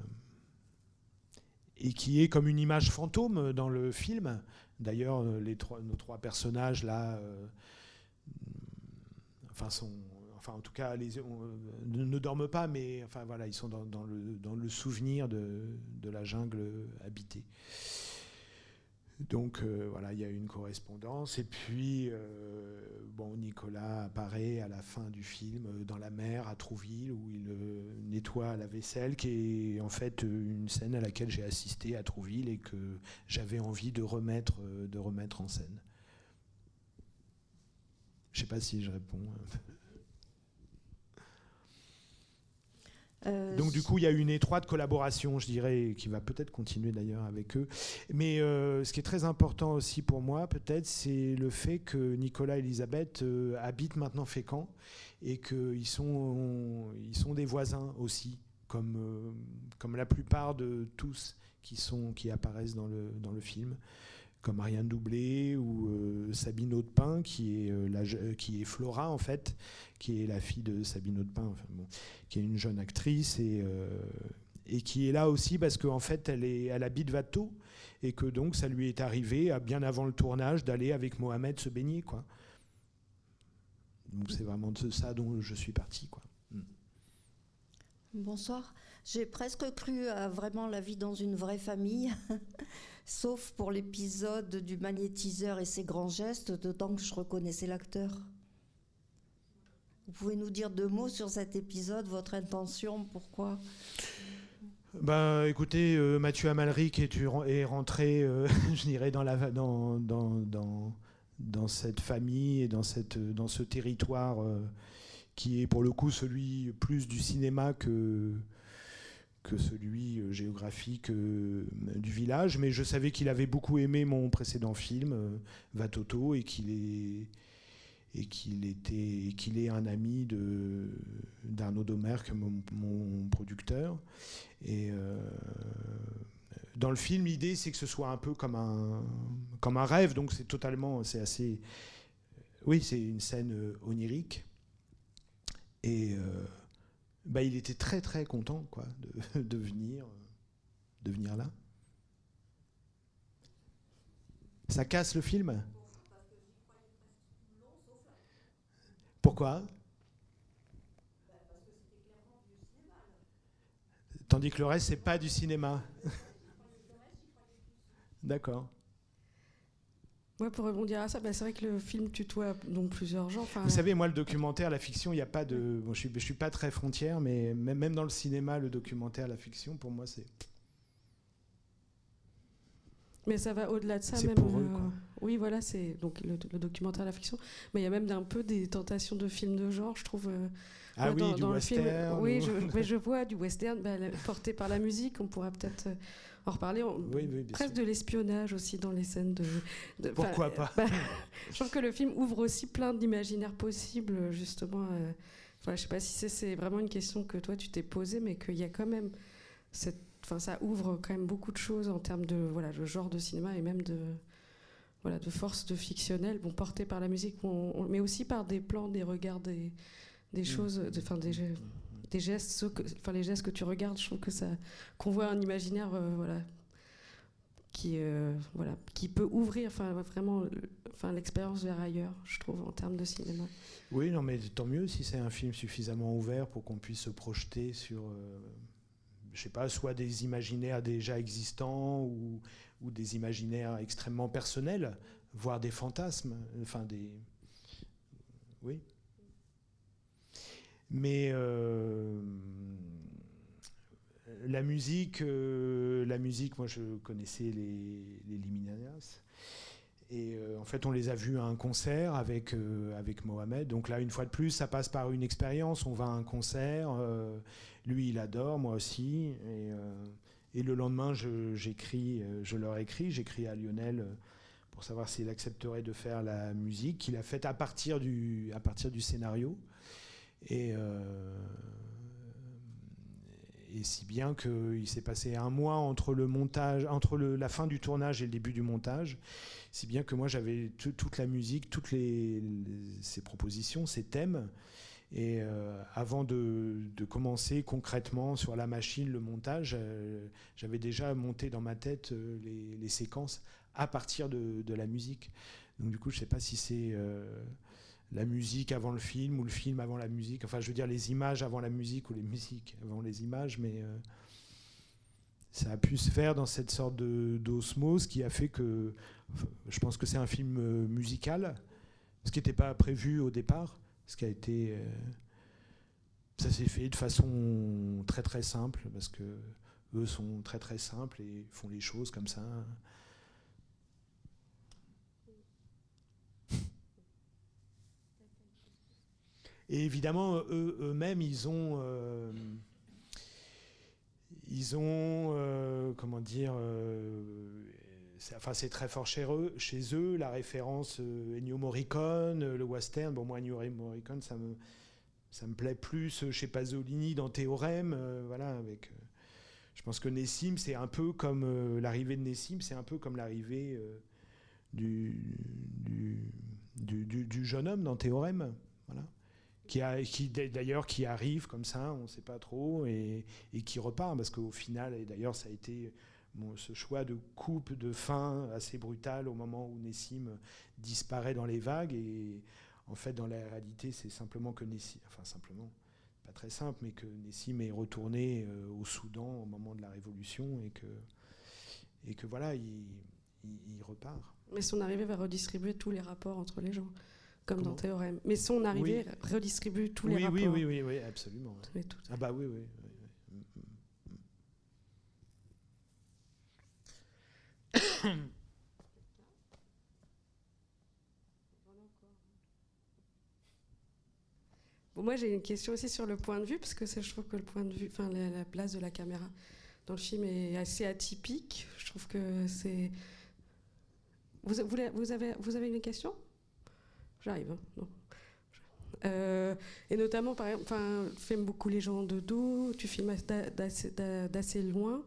et 1.76 1.92
qui 1.92 2.22
est 2.22 2.28
comme 2.28 2.48
une 2.48 2.58
image 2.58 2.90
fantôme 2.90 3.52
dans 3.52 3.68
le 3.68 3.92
film. 3.92 4.40
D'ailleurs, 4.80 5.20
euh, 5.22 5.40
nos 5.82 5.96
trois 5.96 6.18
personnages 6.18 6.84
là, 6.84 7.18
euh, 7.18 7.46
enfin 9.50 9.70
sont, 9.70 9.92
enfin 10.36 10.52
en 10.52 10.60
tout 10.60 10.72
cas, 10.72 10.96
ne, 10.96 12.18
dorment 12.18 12.48
pas, 12.48 12.66
mais 12.68 13.02
enfin 13.04 13.24
voilà, 13.24 13.46
ils 13.46 13.52
sont 13.52 13.68
dans, 13.68 14.04
le, 14.04 14.38
dans 14.40 14.54
le, 14.54 14.68
souvenir 14.68 15.28
de, 15.28 15.62
de, 16.00 16.10
la 16.10 16.24
jungle 16.24 16.88
habitée. 17.04 17.44
Donc 19.20 19.60
euh, 19.62 19.88
voilà, 19.90 20.12
il 20.12 20.18
y 20.18 20.24
a 20.24 20.28
une 20.28 20.48
correspondance. 20.48 21.38
Et 21.38 21.44
puis, 21.44 22.08
euh, 22.10 22.82
bon, 23.12 23.36
Nicolas 23.36 24.04
apparaît 24.04 24.60
à 24.60 24.68
la 24.68 24.82
fin 24.82 25.08
du 25.10 25.22
film 25.22 25.66
euh, 25.66 25.84
dans 25.84 25.98
la 25.98 26.10
mer 26.10 26.48
à 26.48 26.56
Trouville 26.56 27.12
où 27.12 27.30
il 27.30 27.44
nettoie 28.10 28.56
la 28.56 28.66
vaisselle, 28.66 29.14
qui 29.14 29.76
est 29.76 29.80
en 29.80 29.88
fait 29.88 30.22
une 30.22 30.68
scène 30.68 30.94
à 30.94 31.00
laquelle 31.00 31.30
j'ai 31.30 31.44
assisté 31.44 31.96
à 31.96 32.02
Trouville 32.02 32.48
et 32.48 32.58
que 32.58 32.98
j'avais 33.28 33.60
envie 33.60 33.92
de 33.92 34.02
remettre, 34.02 34.60
de 34.62 34.98
remettre 34.98 35.40
en 35.40 35.48
scène. 35.48 35.80
Je 38.32 38.42
ne 38.42 38.46
sais 38.46 38.52
pas 38.52 38.60
si 38.60 38.82
je 38.82 38.90
réponds. 38.90 39.28
Euh, 43.26 43.56
Donc 43.56 43.72
du 43.72 43.82
coup, 43.82 43.98
il 43.98 44.04
y 44.04 44.06
a 44.06 44.10
une 44.10 44.30
étroite 44.30 44.66
collaboration, 44.66 45.38
je 45.38 45.46
dirais, 45.46 45.94
qui 45.96 46.08
va 46.08 46.20
peut-être 46.20 46.50
continuer 46.50 46.92
d'ailleurs 46.92 47.24
avec 47.24 47.56
eux. 47.56 47.68
Mais 48.12 48.40
euh, 48.40 48.84
ce 48.84 48.92
qui 48.92 49.00
est 49.00 49.04
très 49.04 49.24
important 49.24 49.72
aussi 49.72 50.02
pour 50.02 50.20
moi, 50.20 50.46
peut-être, 50.46 50.86
c'est 50.86 51.34
le 51.36 51.50
fait 51.50 51.78
que 51.78 52.16
Nicolas 52.16 52.56
et 52.56 52.60
Elisabeth 52.60 53.22
euh, 53.22 53.56
habitent 53.60 53.96
maintenant 53.96 54.24
Fécamp 54.24 54.68
et 55.22 55.38
qu'ils 55.38 55.86
sont, 55.86 56.88
ils 57.02 57.16
sont 57.16 57.34
des 57.34 57.46
voisins 57.46 57.94
aussi, 57.98 58.38
comme, 58.68 59.34
comme 59.78 59.96
la 59.96 60.06
plupart 60.06 60.54
de 60.54 60.88
tous 60.96 61.36
qui, 61.62 61.76
sont, 61.76 62.12
qui 62.12 62.30
apparaissent 62.30 62.74
dans 62.74 62.86
le, 62.88 63.10
dans 63.20 63.32
le 63.32 63.40
film 63.40 63.76
comme 64.44 64.60
Ariane 64.60 64.86
Doublé 64.86 65.56
ou 65.56 66.32
Sabine 66.32 66.74
Audepin, 66.74 67.22
qui 67.22 67.66
est, 67.66 67.88
la, 67.88 68.04
qui 68.34 68.60
est 68.60 68.64
Flora 68.64 69.10
en 69.10 69.18
fait, 69.18 69.56
qui 69.98 70.22
est 70.22 70.26
la 70.26 70.38
fille 70.38 70.62
de 70.62 70.82
Sabine 70.82 71.18
Audepin, 71.20 71.46
enfin, 71.46 71.64
qui 72.28 72.38
est 72.38 72.42
une 72.42 72.58
jeune 72.58 72.78
actrice 72.78 73.38
et, 73.38 73.62
euh, 73.64 73.88
et 74.66 74.82
qui 74.82 75.08
est 75.08 75.12
là 75.12 75.30
aussi 75.30 75.56
parce 75.56 75.78
qu'en 75.78 75.98
fait 75.98 76.28
elle, 76.28 76.44
est, 76.44 76.64
elle 76.66 76.82
habite 76.82 77.10
Vato 77.10 77.50
et 78.02 78.12
que 78.12 78.26
donc 78.26 78.54
ça 78.54 78.68
lui 78.68 78.88
est 78.88 79.00
arrivé, 79.00 79.56
bien 79.64 79.82
avant 79.82 80.04
le 80.04 80.12
tournage, 80.12 80.62
d'aller 80.62 80.92
avec 80.92 81.18
Mohamed 81.18 81.58
se 81.58 81.70
baigner. 81.70 82.02
Quoi. 82.02 82.22
Donc 84.12 84.30
c'est 84.30 84.44
vraiment 84.44 84.72
de 84.72 84.90
ça 84.90 85.14
dont 85.14 85.40
je 85.40 85.54
suis 85.54 85.72
parti. 85.72 86.06
Quoi. 86.08 86.22
Mm. 86.50 86.60
Bonsoir. 88.12 88.74
J'ai 89.04 89.26
presque 89.26 89.70
cru 89.74 90.08
à 90.08 90.28
vraiment 90.28 90.66
la 90.66 90.80
vie 90.80 90.96
dans 90.96 91.14
une 91.14 91.36
vraie 91.36 91.58
famille, 91.58 92.10
sauf 93.04 93.52
pour 93.52 93.70
l'épisode 93.70 94.56
du 94.64 94.78
magnétiseur 94.78 95.58
et 95.58 95.66
ses 95.66 95.84
grands 95.84 96.08
gestes, 96.08 96.52
d'autant 96.52 96.94
que 96.94 97.02
je 97.02 97.12
reconnaissais 97.14 97.66
l'acteur. 97.66 98.10
Vous 100.06 100.12
pouvez 100.14 100.36
nous 100.36 100.48
dire 100.48 100.70
deux 100.70 100.88
mots 100.88 101.10
sur 101.10 101.28
cet 101.28 101.54
épisode, 101.54 102.06
votre 102.06 102.32
intention, 102.32 103.04
pourquoi? 103.04 103.58
Bah, 104.94 105.46
écoutez, 105.48 105.96
euh, 105.96 106.18
Mathieu 106.18 106.48
Amalric 106.48 106.98
est, 106.98 107.64
rentré, 107.64 108.22
euh, 108.22 108.48
je 108.74 108.84
dirais, 108.84 109.10
dans, 109.10 109.22
cette 111.68 112.00
famille 112.00 112.62
et 112.62 112.68
dans 112.68 112.82
ce 112.82 113.62
territoire 113.62 114.42
euh, 114.42 114.66
qui 115.36 115.60
est 115.60 115.66
pour 115.66 115.82
le 115.82 115.92
coup 115.92 116.10
celui 116.10 116.72
plus 116.80 117.06
du 117.06 117.18
cinéma 117.18 117.74
que, 117.74 118.32
que 119.44 119.56
celui 119.56 120.20
géographique 120.32 121.12
du 121.12 122.10
village. 122.10 122.58
Mais 122.58 122.72
je 122.72 122.82
savais 122.82 123.12
qu'il 123.12 123.28
avait 123.28 123.46
beaucoup 123.46 123.78
aimé 123.78 124.04
mon 124.04 124.28
précédent 124.30 124.74
film, 124.74 125.38
Vatoto, 125.74 126.34
et 126.34 126.42
qu'il 126.42 126.70
est 126.70 127.28
et 128.16 128.26
qu'il 128.26 128.64
était 128.64 129.32
qu'il 129.36 129.58
est 129.58 129.68
un 129.68 129.86
ami 129.86 130.24
de 130.24 130.88
d'Arnaud 131.42 131.84
Domergue, 131.84 132.32
mon, 132.34 132.52
mon 132.72 133.28
producteur. 133.28 133.98
Et 134.64 134.90
euh, 134.90 135.18
dans 136.76 136.90
le 136.90 136.96
film, 136.96 137.24
l'idée 137.24 137.56
c'est 137.56 137.70
que 137.70 137.76
ce 137.76 137.86
soit 137.86 138.10
un 138.10 138.16
peu 138.16 138.34
comme 138.34 138.54
un 138.54 139.02
comme 139.60 139.76
un 139.76 139.86
rêve, 139.86 140.14
donc 140.14 140.32
c'est 140.32 140.46
totalement, 140.46 141.02
c'est 141.04 141.20
assez, 141.20 141.58
oui, 142.66 142.82
c'est 142.82 143.00
une 143.00 143.20
scène 143.20 143.52
euh, 143.52 143.78
onirique. 143.82 144.44
Et 145.82 146.14
euh, 146.14 146.46
bah, 147.24 147.42
il 147.42 147.56
était 147.56 147.74
très 147.74 148.00
très 148.00 148.24
content 148.24 148.64
quoi 148.70 148.86
de, 149.34 149.56
venir 149.56 150.04
de 151.02 151.12
venir 151.12 151.36
là. 151.36 151.50
Ça 154.68 154.84
casse 154.84 155.14
le 155.14 155.20
film? 155.20 155.62
Pourquoi? 159.20 159.62
Tandis 164.28 164.50
que 164.50 164.58
le 164.58 164.66
reste, 164.66 164.88
c'est 164.88 164.96
pas 164.96 165.18
du 165.18 165.28
cinéma. 165.28 165.82
D'accord. 168.22 168.68
Ouais, 170.40 170.50
pour 170.50 170.64
rebondir 170.64 171.00
à 171.00 171.08
ça, 171.08 171.20
bah, 171.20 171.32
c'est 171.32 171.44
vrai 171.44 171.52
que 171.52 171.64
le 171.64 171.78
film 171.78 172.10
tutoie 172.10 172.54
donc 172.66 172.90
plusieurs 172.90 173.30
genres. 173.30 173.46
Vous 173.54 173.70
savez, 173.70 173.94
moi, 173.94 174.08
le 174.08 174.12
documentaire, 174.12 174.68
la 174.68 174.80
fiction, 174.80 175.12
il 175.12 175.16
n'y 175.16 175.22
a 175.22 175.26
pas 175.26 175.44
de. 175.44 175.80
Bon, 175.84 175.94
je 175.94 176.08
ne 176.08 176.12
suis, 176.12 176.20
suis, 176.20 176.34
pas 176.34 176.50
très 176.50 176.72
frontière, 176.72 177.20
mais 177.20 177.54
même 177.54 177.94
dans 177.94 178.02
le 178.02 178.08
cinéma, 178.08 178.58
le 178.58 178.68
documentaire, 178.68 179.28
la 179.28 179.36
fiction, 179.36 179.76
pour 179.76 179.92
moi, 179.92 180.06
c'est. 180.06 180.24
Mais 183.26 183.38
ça 183.38 183.52
va 183.52 183.70
au-delà 183.70 183.98
de 183.98 184.04
ça 184.04 184.20
même. 184.26 184.34
Pour 184.34 184.58
eux, 184.58 184.64
euh, 184.64 184.88
oui, 185.20 185.36
voilà, 185.36 185.60
c'est 185.60 185.96
donc 186.00 186.20
le, 186.20 186.58
documentaire, 186.58 187.04
la 187.04 187.12
fiction. 187.12 187.38
Mais 187.72 187.80
il 187.80 187.84
y 187.84 187.86
a 187.86 187.90
même 187.90 188.10
un 188.10 188.22
peu 188.22 188.42
des 188.42 188.66
tentations 188.66 189.16
de 189.16 189.28
films 189.28 189.56
de 189.56 189.70
genre, 189.70 189.96
je 189.96 190.04
trouve. 190.04 190.28
Euh, 190.28 190.48
ah 190.96 191.12
oui, 191.12 191.34
du 191.34 191.42
western. 191.42 192.18
oui, 192.20 192.40
je, 192.40 192.50
mais 192.74 192.82
je 192.82 192.96
vois 192.96 193.24
du 193.24 193.34
western 193.34 193.80
bah, 193.80 193.96
porté 194.26 194.52
par 194.52 194.68
la 194.68 194.78
musique. 194.78 195.20
On 195.20 195.26
pourra 195.26 195.50
peut-être 195.50 195.86
euh, 195.86 195.94
en 196.46 196.50
reparler. 196.50 196.82
oui, 196.82 197.28
oui, 197.32 197.44
presque 197.44 197.74
de 197.74 197.82
l'espionnage 197.82 198.52
aussi 198.52 198.78
dans 198.78 198.92
les 198.92 199.04
scènes 199.04 199.34
de. 199.34 199.44
Pourquoi 200.14 200.50
pas 200.50 200.72
bah, 200.76 200.86
Je 201.50 201.56
trouve 201.56 201.70
que 201.70 201.78
le 201.78 201.92
film 201.92 202.12
ouvre 202.16 202.38
aussi 202.38 202.66
plein 202.66 202.94
d'imaginaires 202.94 203.54
possibles, 203.54 204.30
justement. 204.32 204.88
je 205.66 205.70
ne 205.70 205.76
sais 205.76 205.88
pas 205.88 206.00
si 206.00 206.28
c'est 206.28 206.54
vraiment 206.54 206.80
une 206.80 206.88
question 206.88 207.24
que 207.24 207.38
toi 207.38 207.56
tu 207.56 207.68
t'es 207.68 207.82
posée, 207.82 208.20
mais 208.20 208.36
qu'il 208.36 208.56
y 208.56 208.64
a 208.64 208.68
quand 208.68 208.86
même 208.86 209.10
cette 209.72 210.04
enfin, 210.24 210.38
ça 210.38 210.58
ouvre 210.62 210.98
quand 211.00 211.12
même 211.12 211.26
beaucoup 211.26 211.52
de 211.52 211.58
choses 211.58 211.88
en 211.88 211.98
termes 211.98 212.26
de 212.26 212.36
voilà, 212.36 212.72
le 212.72 212.86
genre 212.86 213.10
de 213.10 213.18
cinéma 213.18 213.56
et 213.56 213.62
même 213.62 213.82
de, 213.82 213.98
voilà, 215.02 215.18
de 215.18 215.30
force 215.30 215.66
de 215.66 215.76
fictionnel, 215.76 216.38
bon, 216.38 216.50
porté 216.50 216.84
par 216.84 217.00
la 217.00 217.08
musique, 217.08 217.36
mais 217.88 218.00
aussi 218.00 218.24
par 218.24 218.44
des 218.44 218.60
plans, 218.60 218.88
des 218.88 219.02
regards, 219.02 219.40
des, 219.40 219.72
des 220.32 220.42
mmh. 220.42 220.44
choses, 220.44 220.82
enfin, 220.96 221.18
des, 221.18 221.32
des 222.14 222.20
gestes, 222.20 222.64
enfin, 223.00 223.12
les 223.12 223.24
gestes 223.24 223.42
que 223.42 223.50
tu 223.50 223.64
regardes, 223.64 223.98
je 223.98 224.06
trouve 224.06 224.20
que 224.20 224.30
ça, 224.30 224.46
qu'on 224.98 225.10
voit 225.10 225.28
un 225.28 225.40
imaginaire, 225.40 225.92
euh, 225.92 226.14
voilà, 226.14 226.40
qui, 227.72 227.96
euh, 227.98 228.32
voilà, 228.54 228.76
qui 228.94 229.08
peut 229.08 229.28
ouvrir, 229.32 229.66
enfin, 229.66 229.92
vraiment, 229.92 230.44
enfin, 230.92 231.12
l'expérience 231.12 231.64
vers 231.64 231.80
ailleurs, 231.80 232.14
je 232.24 232.38
trouve, 232.38 232.62
en 232.68 232.70
termes 232.70 232.96
de 232.96 233.04
cinéma. 233.04 233.48
Oui, 233.90 234.12
non, 234.12 234.22
mais 234.22 234.38
tant 234.38 234.64
mieux 234.64 234.86
si 234.86 235.02
c'est 235.02 235.18
un 235.18 235.28
film 235.28 235.52
suffisamment 235.52 236.16
ouvert 236.16 236.46
pour 236.46 236.62
qu'on 236.62 236.76
puisse 236.76 237.00
se 237.00 237.10
projeter 237.10 237.72
sur. 237.72 238.02
Euh, 238.02 238.40
je 239.32 239.42
sais 239.42 239.48
pas, 239.48 239.68
soit 239.68 239.94
des 239.94 240.22
imaginaires 240.22 240.80
déjà 240.80 241.18
existants 241.18 242.02
ou, 242.02 242.40
ou, 242.80 242.90
des 242.92 243.16
imaginaires 243.16 243.78
extrêmement 243.78 244.28
personnels, 244.28 244.96
voire 245.32 245.58
des 245.58 245.72
fantasmes, 245.72 246.36
enfin 246.62 246.84
des, 246.84 247.10
oui. 248.62 248.78
Mais 250.90 251.30
euh, 251.32 252.20
la 254.46 254.62
musique, 254.62 255.22
euh, 255.22 256.04
la 256.06 256.18
musique, 256.18 256.58
moi 256.58 256.66
je 256.66 256.96
connaissais 257.02 257.44
les, 257.44 258.20
les. 258.28 258.40
Et 260.10 260.36
euh, 260.36 260.60
en 260.60 260.64
fait, 260.64 260.86
on 260.86 260.92
les 260.92 261.08
a 261.08 261.14
vus 261.14 261.38
à 261.38 261.44
un 261.44 261.56
concert 261.56 262.14
avec, 262.14 262.54
avec 262.96 263.24
Mohamed. 263.24 263.66
Donc 263.66 263.88
là, 263.88 264.00
une 264.00 264.10
fois 264.10 264.24
de 264.24 264.30
plus, 264.30 264.50
ça 264.50 264.68
passe 264.68 264.88
par 264.88 265.10
une 265.10 265.22
expérience. 265.22 265.86
On 265.86 265.94
va 265.94 266.04
à 266.04 266.08
un 266.08 266.22
concert. 266.22 266.90
Lui, 267.86 268.08
il 268.08 268.18
adore, 268.18 268.58
moi 268.58 268.74
aussi. 268.74 269.34
Et, 269.44 269.70
euh, 269.70 269.94
le 270.54 270.74
lendemain, 270.74 271.12
j'écris, 271.54 272.22
euh, 272.22 272.42
je, 272.44 272.56
leur 272.56 272.78
écris, 272.78 273.10
j'écris 273.10 273.46
à 273.46 273.54
Lionel 273.54 274.06
pour 274.70 274.84
savoir 274.84 275.08
s'il 275.08 275.28
accepterait 275.28 275.82
de 275.82 275.92
faire 275.92 276.22
la 276.22 276.54
musique 276.54 276.98
qu'il 276.98 277.16
a 277.16 277.22
faite 277.22 277.44
à 277.44 277.52
partir 277.52 278.00
du, 278.00 278.50
à 278.54 278.60
partir 278.60 278.90
du 278.90 279.00
scénario. 279.00 279.56
Et, 280.48 280.74
et 283.74 283.82
si 283.82 284.04
bien 284.04 284.34
qu'il 284.34 284.86
s'est 284.86 285.00
passé 285.00 285.36
un 285.36 285.50
mois 285.50 285.76
entre 285.76 286.14
le 286.14 286.26
montage, 286.26 286.84
entre 286.86 287.18
la 287.18 287.48
fin 287.48 287.66
du 287.66 287.80
tournage 287.80 288.22
et 288.22 288.26
le 288.26 288.30
début 288.30 288.52
du 288.52 288.62
montage, 288.62 289.18
si 289.72 289.86
bien 289.86 290.02
que 290.02 290.14
moi 290.14 290.28
j'avais 290.28 290.70
toute 290.76 291.18
la 291.18 291.26
musique, 291.26 291.70
toutes 291.70 291.88
ces 291.88 293.22
propositions, 293.22 293.86
ces 293.86 294.04
thèmes, 294.04 294.48
et 295.14 295.40
euh, 295.40 295.80
avant 295.94 296.24
de, 296.24 296.76
commencer 297.08 297.62
concrètement 297.62 298.34
sur 298.34 298.56
la 298.56 298.66
machine 298.66 299.10
le 299.10 299.20
montage, 299.20 299.76
euh, 299.78 300.26
j'avais 300.56 300.78
déjà 300.78 301.14
monté 301.14 301.50
dans 301.50 301.60
ma 301.60 301.76
tête 301.76 302.10
euh, 302.10 302.38
les, 302.80 302.88
séquences 302.88 303.42
à 303.76 303.86
partir 303.86 304.28
de, 304.28 304.74
la 304.74 304.86
musique. 304.86 305.30
Donc 305.78 305.90
du 305.90 305.98
coup, 305.98 306.10
je 306.10 306.16
ne 306.16 306.20
sais 306.20 306.26
pas 306.26 306.40
si 306.40 306.56
c'est 306.56 306.96
la 308.14 308.24
musique 308.24 308.72
avant 308.72 308.92
le 308.92 308.98
film 308.98 309.40
ou 309.40 309.44
le 309.44 309.50
film 309.50 309.80
avant 309.80 309.96
la 309.96 310.08
musique. 310.08 310.44
Enfin, 310.44 310.60
je 310.60 310.68
veux 310.68 310.74
dire 310.74 310.86
les 310.86 311.10
images 311.10 311.42
avant 311.42 311.60
la 311.60 311.70
musique 311.70 312.10
ou 312.10 312.14
les 312.14 312.22
musiques 312.22 312.76
avant 312.82 313.00
les 313.00 313.22
images, 313.22 313.58
mais 313.58 313.82
ça 315.50 315.72
a 315.72 315.76
pu 315.76 315.96
se 315.96 316.10
faire 316.10 316.34
dans 316.34 316.46
cette 316.46 316.70
sorte 316.70 316.96
d'osmose 316.96 318.06
qui 318.06 318.22
a 318.22 318.30
fait 318.30 318.48
que 318.48 318.94
je 319.68 319.78
pense 319.80 319.96
que 319.96 320.06
c'est 320.06 320.16
un 320.16 320.26
film 320.26 320.56
euh, 320.58 320.86
musical, 320.86 321.54
ce 322.24 322.30
qui 322.30 322.38
n'était 322.38 322.52
pas 322.52 322.72
prévu 322.74 323.20
au 323.20 323.30
départ, 323.30 323.78
ce 324.06 324.16
qui 324.16 324.24
a 324.24 324.28
été 324.28 324.78
ça 326.38 326.50
s'est 326.50 326.68
fait 326.68 326.88
de 326.88 326.96
façon 326.96 328.04
très 328.06 328.22
très 328.22 328.42
simple 328.42 328.88
parce 328.92 329.08
que 329.08 329.22
eux 329.94 330.06
sont 330.06 330.42
très 330.42 330.58
très 330.58 330.78
simples 330.78 331.22
et 331.22 331.46
font 331.50 331.68
les 331.68 331.80
choses 331.80 332.10
comme 332.10 332.26
ça. 332.26 332.42
Et 339.68 339.84
évidemment, 339.84 340.38
eux, 340.50 340.76
eux-mêmes, 340.80 341.22
ils 341.22 341.48
ont, 341.48 341.80
euh, 341.80 342.32
ils 344.48 344.76
ont, 344.76 345.32
euh, 345.36 345.92
comment 345.96 346.20
dire, 346.20 346.52
euh, 346.56 347.22
enfin 348.36 348.52
c'est 348.52 348.68
très 348.68 348.88
fort 348.88 349.06
chez 349.06 349.24
eux, 349.24 349.54
chez 349.56 349.94
eux, 349.94 350.16
la 350.16 350.30
référence 350.30 351.00
Ennio 351.00 351.56
Morricone, 351.56 352.54
le 352.54 352.64
western. 352.64 353.14
Bon, 353.14 353.24
moi 353.24 353.38
Ennio 353.38 353.58
Morricone, 353.70 354.20
ça 354.20 354.36
me, 354.36 354.54
ça 355.30 355.46
me 355.46 355.54
plaît 355.54 355.74
plus 355.74 356.30
chez 356.30 356.46
Pasolini 356.46 357.14
dans 357.14 357.30
Théorème, 357.30 357.96
voilà, 358.26 358.58
avec. 358.58 358.92
je 359.74 359.82
pense 359.82 359.98
que 359.98 360.10
Nessim, 360.10 360.58
c'est 360.58 360.74
un 360.74 360.86
peu 360.86 361.12
comme 361.14 361.78
l'arrivée 361.78 362.16
de 362.16 362.22
Nessim, 362.22 362.60
c'est 362.60 362.74
un 362.74 362.82
peu 362.82 362.98
comme 362.98 363.16
l'arrivée 363.16 363.80
du 364.74 365.18
du, 366.76 367.06
du, 367.06 367.24
du, 367.24 367.44
jeune 367.44 367.66
homme 367.66 367.82
dans 367.82 367.96
Théorème, 367.96 368.52
voilà 368.88 369.06
qui, 369.66 369.80
a, 369.80 370.02
qui 370.02 370.28
d'ailleurs 370.28 370.86
qui 370.86 371.06
arrive 371.06 371.46
comme 371.46 371.64
ça, 371.64 371.92
on 371.94 372.02
ne 372.02 372.06
sait 372.06 372.20
pas 372.20 372.38
trop, 372.38 372.86
et, 372.86 373.24
qui 373.64 373.78
repart, 373.78 374.16
parce 374.16 374.30
qu'au 374.30 374.50
final, 374.50 374.94
et 374.94 375.04
d'ailleurs 375.04 375.34
ça 375.34 375.48
a 375.48 375.52
été 375.52 375.92
ce 376.56 376.72
choix 376.72 377.04
de 377.04 377.18
coupe, 377.36 377.72
de 377.72 377.92
fin 377.92 378.48
assez 378.50 378.76
brutal 378.76 379.28
au 379.28 379.34
moment 379.34 379.68
où 379.68 379.78
Nessim 379.78 380.36
disparaît 380.78 381.34
dans 381.34 381.46
les 381.46 381.58
vagues, 381.58 381.92
et 381.92 382.42
en 382.88 382.94
fait 382.94 383.12
dans 383.12 383.26
la 383.26 383.46
réalité 383.48 383.92
c'est 383.92 384.10
simplement 384.10 384.52
que 384.52 384.64
Nessim, 384.64 385.00
enfin 385.06 385.24
simplement, 385.24 385.70
pas 386.26 386.32
très 386.32 386.50
simple, 386.50 386.80
mais 386.82 386.92
que 386.92 387.06
Nessim 387.06 387.60
est 387.60 387.70
retourné 387.70 388.46
euh, 388.48 388.68
au 388.68 388.84
Soudan 388.84 389.42
au 389.42 389.46
moment 389.46 389.74
de 389.74 389.82
la 389.82 389.90
révolution, 389.90 390.60
et 390.64 390.70
que, 390.70 390.86
et 392.06 392.14
que 392.14 392.26
voilà, 392.26 392.54
il, 392.54 392.84
il 393.44 393.82
repart. 393.82 394.20
Mais 394.52 394.62
son 394.62 394.80
arrivée 394.80 395.04
va 395.04 395.16
redistribuer 395.16 395.74
tous 395.74 395.90
les 395.90 396.00
rapports 396.00 396.38
entre 396.38 396.60
les 396.60 396.72
gens 396.72 396.88
comme 397.46 397.62
dans 397.62 397.74
Théorème. 397.74 398.20
Mais 398.24 398.36
son 398.36 398.64
arrivée 398.64 399.04
redistribue 399.20 399.90
tous 399.90 400.08
les 400.08 400.24
rapports. 400.24 400.32
Oui, 400.32 400.46
oui, 400.46 400.64
oui, 400.64 400.82
oui, 400.82 400.98
absolument. 400.98 401.56
Ah 402.10 402.16
bah 402.16 402.32
oui, 402.32 402.46
oui. 402.46 402.64
Bon, 414.94 415.02
moi 415.02 415.16
j'ai 415.16 415.34
une 415.34 415.42
question 415.42 415.72
aussi 415.72 415.88
sur 415.88 416.06
le 416.06 416.16
point 416.16 416.38
de 416.38 416.44
vue, 416.44 416.58
parce 416.58 416.74
que 416.74 416.86
je 416.86 417.10
trouve 417.10 417.26
que 417.26 417.36
le 417.36 417.42
point 417.42 417.64
de 417.64 417.72
vue, 417.72 417.88
enfin 417.90 418.08
la, 418.10 418.44
place 418.44 418.72
de 418.72 418.78
la 418.78 418.90
caméra 418.90 419.28
dans 419.86 419.94
le 419.94 420.00
film 420.00 420.22
est 420.22 420.56
assez 420.56 420.86
atypique. 420.86 421.66
Je 421.78 421.86
trouve 421.86 422.06
que 422.06 422.46
c'est. 422.46 422.92
Vous, 424.44 424.54
vous, 424.54 424.76
vous, 424.92 425.12
avez, 425.12 425.32
vous 425.40 425.56
avez 425.56 425.68
une 425.68 425.80
question? 425.80 426.14
J'arrive. 427.24 427.56
Hein, 427.80 427.86
euh, 429.06 429.54
et 429.90 429.96
notamment, 429.96 430.34
par 430.34 430.46
exemple, 430.46 430.72
tu 431.14 431.20
filmes 431.20 431.44
beaucoup 431.44 431.68
les 431.68 431.80
gens 431.80 432.02
de 432.02 432.20
dos, 432.20 432.72
tu 432.76 432.88
filmes 432.88 433.14
d'assez 433.56 434.62
loin, 434.62 435.02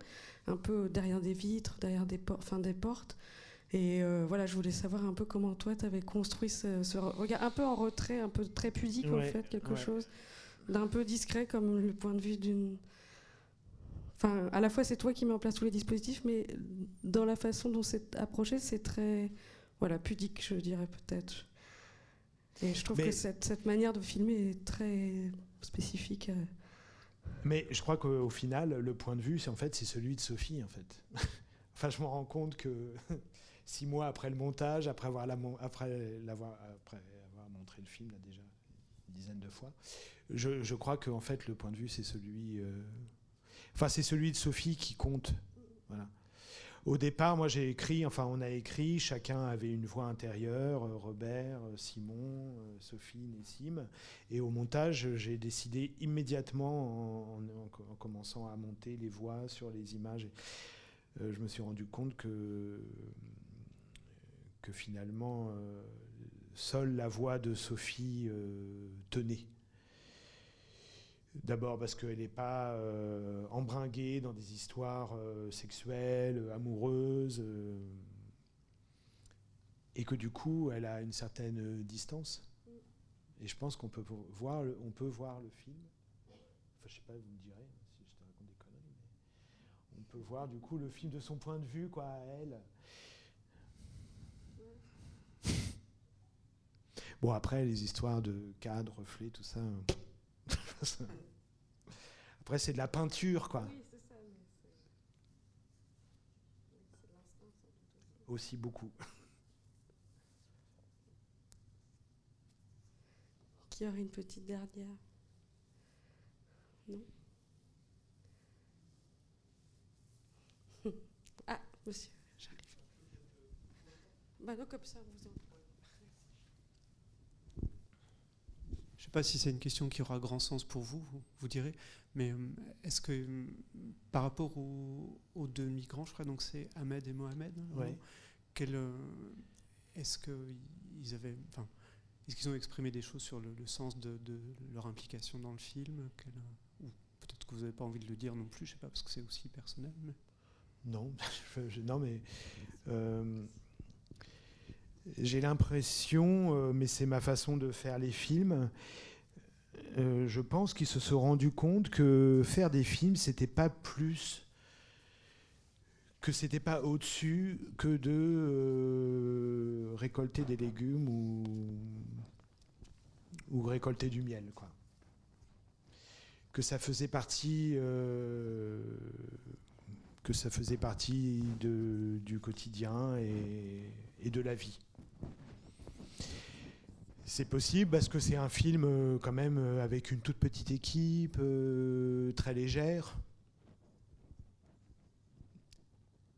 un 0.48 0.58
peu 0.58 0.90
derrière 0.90 1.20
des 1.20 1.34
vitres, 1.34 1.78
derrière 1.80 2.06
des, 2.06 2.20
enfin, 2.30 2.60
des 2.60 2.74
portes. 2.74 3.18
Et 3.74 4.02
euh, 4.02 4.26
voilà, 4.28 4.46
je 4.46 4.56
voulais 4.56 4.72
savoir 4.72 5.06
un 5.06 5.14
peu 5.14 5.26
comment 5.26 5.54
toi, 5.54 5.76
tu 5.76 5.86
avais 5.86 6.02
construit 6.02 6.50
ce, 6.50 6.98
regard, 6.98 7.44
un 7.44 7.52
peu 7.52 7.66
en 7.66 7.76
retrait, 7.76 8.20
un 8.20 8.30
peu 8.30 8.46
très 8.46 8.72
pudique 8.72 9.12
en 9.12 9.22
fait, 9.22 9.48
quelque 9.50 9.76
chose 9.76 10.08
d'un 10.70 10.88
peu 10.88 11.06
discret 11.06 11.46
comme 11.46 11.80
le 11.80 11.94
point 11.94 12.14
de 12.14 12.22
vue 12.22 12.38
d'une. 12.38 12.78
Enfin, 14.18 14.50
à 14.52 14.60
la 14.60 14.70
fois, 14.70 14.84
c'est 14.84 14.98
toi 14.98 15.14
qui 15.14 15.26
mets 15.26 15.34
en 15.34 15.40
place 15.40 15.56
tous 15.56 15.66
les 15.66 15.72
dispositifs, 15.72 16.24
mais 16.26 16.48
dans 17.04 17.24
la 17.24 17.36
façon 17.36 17.70
dont 17.70 17.84
c'est 17.84 18.16
approché, 18.16 18.60
c'est 18.60 18.80
très 18.80 19.32
voilà, 19.80 20.00
pudique, 20.00 20.44
je 20.44 20.56
dirais 20.56 20.88
peut-être. 20.88 21.46
Et 22.62 22.74
je 22.74 22.84
trouve 22.84 22.98
que 22.98 23.12
cette, 23.12 23.44
cette, 23.44 23.66
manière 23.66 23.94
de 23.94 24.02
filmer 24.02 24.50
est 24.50 24.66
très 24.66 25.32
spécifique. 25.62 26.30
Euh. 26.30 26.46
Mais 27.44 27.68
je 27.70 27.82
crois 27.82 27.98
qu'au 27.98 28.30
final, 28.30 28.74
le 28.80 28.94
point 28.94 29.16
de 29.16 29.22
vue, 29.22 29.40
c'est 29.40 29.50
en 29.50 29.56
fait, 29.56 29.76
c'est 29.76 29.86
celui 29.86 30.16
de 30.16 30.20
Sophie, 30.20 30.64
en 30.64 30.68
fait. 30.68 31.04
enfin, 31.76 31.90
je 31.90 32.02
me 32.02 32.08
rends 32.08 32.26
compte 32.26 32.56
que 32.58 32.94
six 33.66 33.86
mois 33.86 34.08
après 34.08 34.30
le 34.30 34.36
montage, 34.36 34.88
après 34.88 35.08
avoir, 35.08 35.28
la, 35.28 35.38
après 35.60 36.20
l'avoir, 36.26 36.58
après 36.76 36.98
avoir 37.32 37.50
montré 37.50 37.82
le 37.82 37.88
film 37.88 38.12
là, 38.12 38.18
déjà 38.24 38.42
une 39.10 39.16
dizaine 39.16 39.40
de 39.40 39.50
fois, 39.50 39.72
je, 40.30 40.64
je 40.64 40.76
crois 40.76 40.98
qu'en 40.98 41.22
fait, 41.22 41.48
le 41.48 41.56
point 41.56 41.72
de 41.72 41.78
vue, 41.78 41.90
c'est 41.90 42.04
celui, 42.04 42.60
euh, 42.60 42.84
enfin, 43.76 43.88
c'est 43.88 44.04
celui 44.04 44.32
de 44.32 44.38
Sophie 44.38 44.76
qui 44.76 44.96
compte. 44.96 45.34
Voilà. 45.90 46.10
Au 46.88 46.98
départ, 46.98 47.36
moi 47.36 47.50
j'ai 47.50 47.70
écrit, 47.70 48.06
enfin 48.06 48.26
on 48.26 48.40
a 48.40 48.48
écrit, 48.48 48.98
chacun 48.98 49.44
avait 49.44 49.74
une 49.74 49.86
voix 49.86 50.06
intérieure, 50.06 50.86
euh, 50.86 50.96
Robert, 50.96 51.60
euh, 51.66 51.76
Simon, 51.76 52.56
euh, 52.60 52.78
Sophie, 52.80 53.28
Nessim. 53.28 53.86
Et 54.32 54.40
au 54.40 54.50
montage, 54.50 55.10
j'ai 55.18 55.38
décidé 55.38 55.94
immédiatement, 56.00 57.36
en, 57.36 57.96
commençant 58.00 58.48
à 58.48 58.56
monter 58.56 58.96
les 58.96 59.10
voix 59.10 59.50
sur 59.50 59.70
les 59.70 59.96
images, 59.96 60.30
je 61.20 61.40
me 61.42 61.50
suis 61.50 61.62
rendu 61.62 61.86
compte 61.86 62.16
que, 62.16 62.82
que 64.62 64.72
finalement, 64.72 65.52
seule 66.54 66.96
la 66.96 67.10
voix 67.10 67.38
de 67.38 67.54
Sophie 67.54 68.30
tenait. 69.10 69.46
D'abord 71.44 71.78
parce 71.78 71.96
qu'elle 71.96 72.18
n'est 72.18 72.28
pas 72.28 72.74
euh, 72.74 73.46
embringuée 73.52 74.22
dans 74.22 74.34
des 74.34 74.54
histoires 74.54 75.14
euh, 75.16 75.50
sexuelles, 75.52 76.52
amoureuses, 76.54 77.40
euh, 77.40 77.80
et 79.96 80.04
que 80.04 80.16
du 80.16 80.30
coup, 80.30 80.72
elle 80.72 80.86
a 80.86 81.02
une 81.02 81.12
certaine 81.12 81.84
distance. 81.84 82.44
Et 83.40 83.48
je 83.48 83.56
pense 83.56 83.76
qu'on 83.76 83.90
peut 83.90 84.04
voir, 84.32 84.64
le, 84.64 84.78
on 84.84 84.92
peut 84.92 85.08
voir 85.08 85.40
le 85.42 85.50
film. 85.50 85.78
Enfin, 86.26 86.40
je 86.86 86.96
sais 86.96 87.02
pas, 87.06 87.14
vous 87.14 87.20
me 87.20 87.40
direz 87.40 87.68
si 87.96 88.04
je 88.04 88.10
te 88.12 88.24
raconte 88.24 88.48
des 88.48 88.56
conneries, 88.56 88.96
mais 89.92 90.00
on 90.00 90.04
peut 90.04 90.20
voir 90.20 90.48
du 90.48 90.60
coup 90.60 90.78
le 90.78 90.90
film 90.90 91.12
de 91.12 91.20
son 91.20 91.38
point 91.38 91.60
de 91.60 91.66
vue, 91.66 91.90
quoi, 91.90 92.06
à 92.06 92.20
elle. 92.42 92.60
Bon, 97.22 97.32
après, 97.32 97.66
les 97.66 97.84
histoires 97.84 98.22
de 98.22 98.54
cadre, 98.60 98.94
reflets, 98.96 99.30
tout 99.30 99.44
ça. 99.44 99.60
Après, 102.42 102.60
c'est 102.60 102.74
de 102.74 102.78
la 102.78 102.88
peinture, 102.88 103.50
quoi. 103.50 103.68
Aussi 108.28 108.58
beaucoup. 108.58 108.92
Qui 113.70 113.88
aurait 113.88 114.02
une 114.02 114.10
petite 114.10 114.46
dernière? 114.46 114.98
Non? 116.88 117.00
Ah, 121.48 121.60
monsieur, 121.86 122.12
j'arrive. 122.38 122.66
Bah 124.40 124.56
non, 124.56 124.66
comme 124.66 124.84
ça, 124.84 125.00
vous 125.00 125.28
en... 125.28 125.32
Je 128.97 128.97
ne 128.97 128.97
sais 129.08 129.12
pas 129.12 129.24
si 129.24 129.40
c'est 129.40 129.52
une 129.52 129.60
question 129.60 129.88
qui 129.88 130.02
aura 130.02 130.20
grand 130.20 130.40
sens 130.40 130.66
pour 130.66 130.82
vous, 130.82 131.02
vous, 131.40 131.48
direz, 131.48 131.74
mais 132.14 132.32
euh, 132.32 132.38
est-ce 132.84 133.00
que 133.00 133.14
euh, 133.14 133.48
par 134.12 134.24
rapport 134.24 134.56
aux, 134.58 135.48
deux 135.48 135.70
migrants, 135.70 136.06
je 136.06 136.12
crois, 136.12 136.26
donc 136.26 136.42
c'est 136.42 136.70
Ahmed 136.76 137.08
et 137.08 137.14
Mohamed, 137.14 137.54
hein, 137.58 137.96
euh, 138.62 138.94
est-ce 139.96 140.20
qu'ils 140.20 141.16
avaient, 141.16 141.38
enfin, 141.50 141.68
est-ce 142.28 142.36
qu'ils 142.36 142.50
ont 142.50 142.54
exprimé 142.54 142.92
des 142.92 143.02
choses 143.02 143.22
sur 143.22 143.40
le, 143.40 143.56
sens 143.66 143.98
de, 143.98 144.20
leur 144.74 144.88
implication 144.88 145.40
dans 145.40 145.54
le 145.54 145.58
film? 145.58 146.10
Ou 146.82 146.90
peut-être 147.22 147.48
que 147.48 147.56
vous 147.56 147.62
n'avez 147.62 147.74
pas 147.74 147.86
envie 147.86 148.00
de 148.00 148.08
le 148.08 148.18
dire 148.18 148.36
non 148.36 148.46
plus, 148.46 148.66
je 148.66 148.72
ne 148.72 148.76
sais 148.76 148.82
pas, 148.82 148.90
parce 148.90 149.04
que 149.04 149.12
c'est 149.12 149.26
aussi 149.26 149.48
personnel. 149.48 149.94
Non, 150.84 151.14
non, 151.86 152.00
mais 152.00 152.20
j'ai 155.18 155.42
l'impression, 155.42 156.54
euh, 156.54 156.74
mais 156.74 156.88
c'est 156.88 157.06
ma 157.06 157.22
façon 157.22 157.58
de 157.58 157.72
faire 157.72 158.00
les 158.00 158.12
films, 158.12 158.70
euh, 159.98 160.28
je 160.28 160.42
pense 160.42 160.74
qu'ils 160.74 160.88
se 160.88 161.00
sont 161.00 161.20
rendus 161.20 161.52
compte 161.52 161.90
que 161.90 162.42
faire 162.44 162.70
des 162.70 162.84
films, 162.84 163.16
c'était 163.16 163.48
pas 163.48 163.70
plus 163.70 164.44
que 166.22 166.32
c'était 166.32 166.60
pas 166.60 166.82
au-dessus 166.82 167.60
que 167.78 167.96
de 167.96 168.12
euh, 168.12 169.94
récolter 169.96 170.44
des 170.44 170.58
légumes 170.58 171.08
ou, 171.08 171.44
ou 173.52 173.62
récolter 173.62 174.10
du 174.10 174.22
miel, 174.22 174.44
quoi. 174.54 174.70
Que 176.52 176.62
ça 176.62 176.80
faisait 176.80 177.08
partie 177.08 177.78
que 180.28 180.34
ça 180.34 180.50
faisait 180.50 180.76
partie 180.76 181.42
de, 181.62 182.20
du 182.26 182.40
quotidien 182.40 183.16
et, 183.18 183.90
et, 184.26 184.30
de 184.30 184.42
la 184.42 184.56
vie. 184.56 184.78
C'est 187.30 187.50
possible 187.50 187.92
parce 187.92 188.08
que 188.08 188.20
c'est 188.20 188.38
un 188.38 188.48
film 188.48 188.86
euh, 188.86 189.20
quand 189.20 189.34
même 189.34 189.58
euh, 189.58 189.84
avec 189.84 190.12
une 190.12 190.22
toute 190.22 190.38
petite 190.38 190.72
équipe, 190.72 191.36
euh, 191.40 192.32
très 192.32 192.54
légère. 192.54 193.18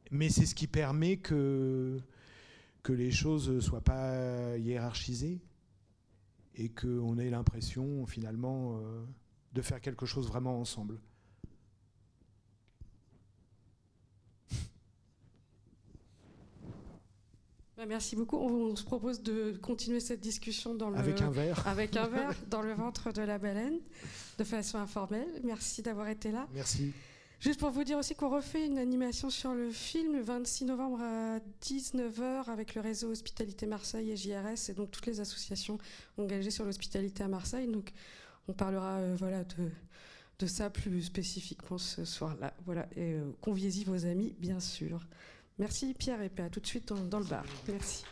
Mais 0.10 0.30
c'est 0.30 0.48
ce 0.48 0.56
qui 0.56 0.66
permet 0.66 1.18
que, 1.18 2.02
les 2.88 3.12
choses 3.12 3.52
ne 3.52 3.60
soient 3.60 3.84
pas 3.84 4.58
hiérarchisées 4.58 5.40
et 6.56 6.70
qu'on 6.70 7.20
ait 7.20 7.30
l'impression 7.30 8.08
finalement 8.08 8.82
de 9.54 9.62
faire 9.62 9.80
quelque 9.80 10.08
chose 10.08 10.28
vraiment 10.28 10.60
ensemble. 10.60 11.00
Merci 17.86 18.16
beaucoup. 18.16 18.38
On, 18.38 18.76
se 18.76 18.84
propose 18.84 19.22
de 19.22 19.58
continuer 19.62 20.00
cette 20.00 20.20
discussion 20.20 20.74
dans 20.74 20.90
le, 20.90 20.98
avec 20.98 21.22
un 21.22 21.30
verre, 21.30 21.68
avec 21.68 21.96
un 21.96 22.08
verre 22.08 22.34
dans 22.50 22.62
le 22.62 22.74
ventre 22.74 23.12
de 23.12 23.22
la 23.22 23.38
baleine, 23.38 23.80
de 24.38 24.44
façon 24.44 24.78
informelle. 24.78 25.28
Merci 25.44 25.82
d'avoir 25.82 26.08
été 26.08 26.32
là. 26.32 26.48
Merci. 26.54 26.94
Juste 27.40 27.62
pour 27.62 27.70
vous 27.70 27.86
dire 27.86 27.98
aussi 27.98 28.16
qu'on 28.16 28.30
refait 28.30 28.66
une 28.66 28.78
animation 28.78 29.30
sur 29.30 29.54
le 29.54 29.70
film 29.70 30.14
le 30.14 30.22
26 30.22 30.66
novembre 30.66 31.00
à 31.02 31.40
19h 31.64 32.50
avec 32.50 32.76
le 32.76 32.82
réseau 32.82 33.12
Hospitalité 33.12 33.66
Marseille 33.66 34.12
et 34.12 34.18
JRS 34.18 34.70
et 34.70 34.74
donc 34.74 34.92
toutes 34.92 35.06
les 35.06 35.22
associations 35.22 35.78
engagées 36.18 36.52
sur 36.52 36.66
l'hospitalité 36.66 37.24
à 37.24 37.30
Marseille. 37.30 37.68
Donc 37.68 37.94
on 38.50 38.54
parlera 38.54 38.98
euh, 38.98 39.16
voilà, 39.18 39.46
de, 39.46 39.70
de 40.40 40.48
ça 40.48 40.70
plus 40.70 41.04
spécifiquement 41.04 41.78
ce 41.78 42.04
soir-là. 42.04 42.54
Voilà, 42.66 42.88
et 42.98 43.14
euh, 43.14 43.32
conviez-y 43.40 43.86
vos 43.86 44.06
amis, 44.06 44.36
bien 44.40 44.60
sûr. 44.60 45.08
Merci 45.60 45.94
Pierre 45.94 46.22
et 46.22 46.32
à 46.42 46.50
tout 46.50 46.62
de 46.62 46.66
suite 46.66 46.92
dans 46.94 47.20
le 47.20 47.26
bar. 47.26 47.44
Merci. 47.68 48.04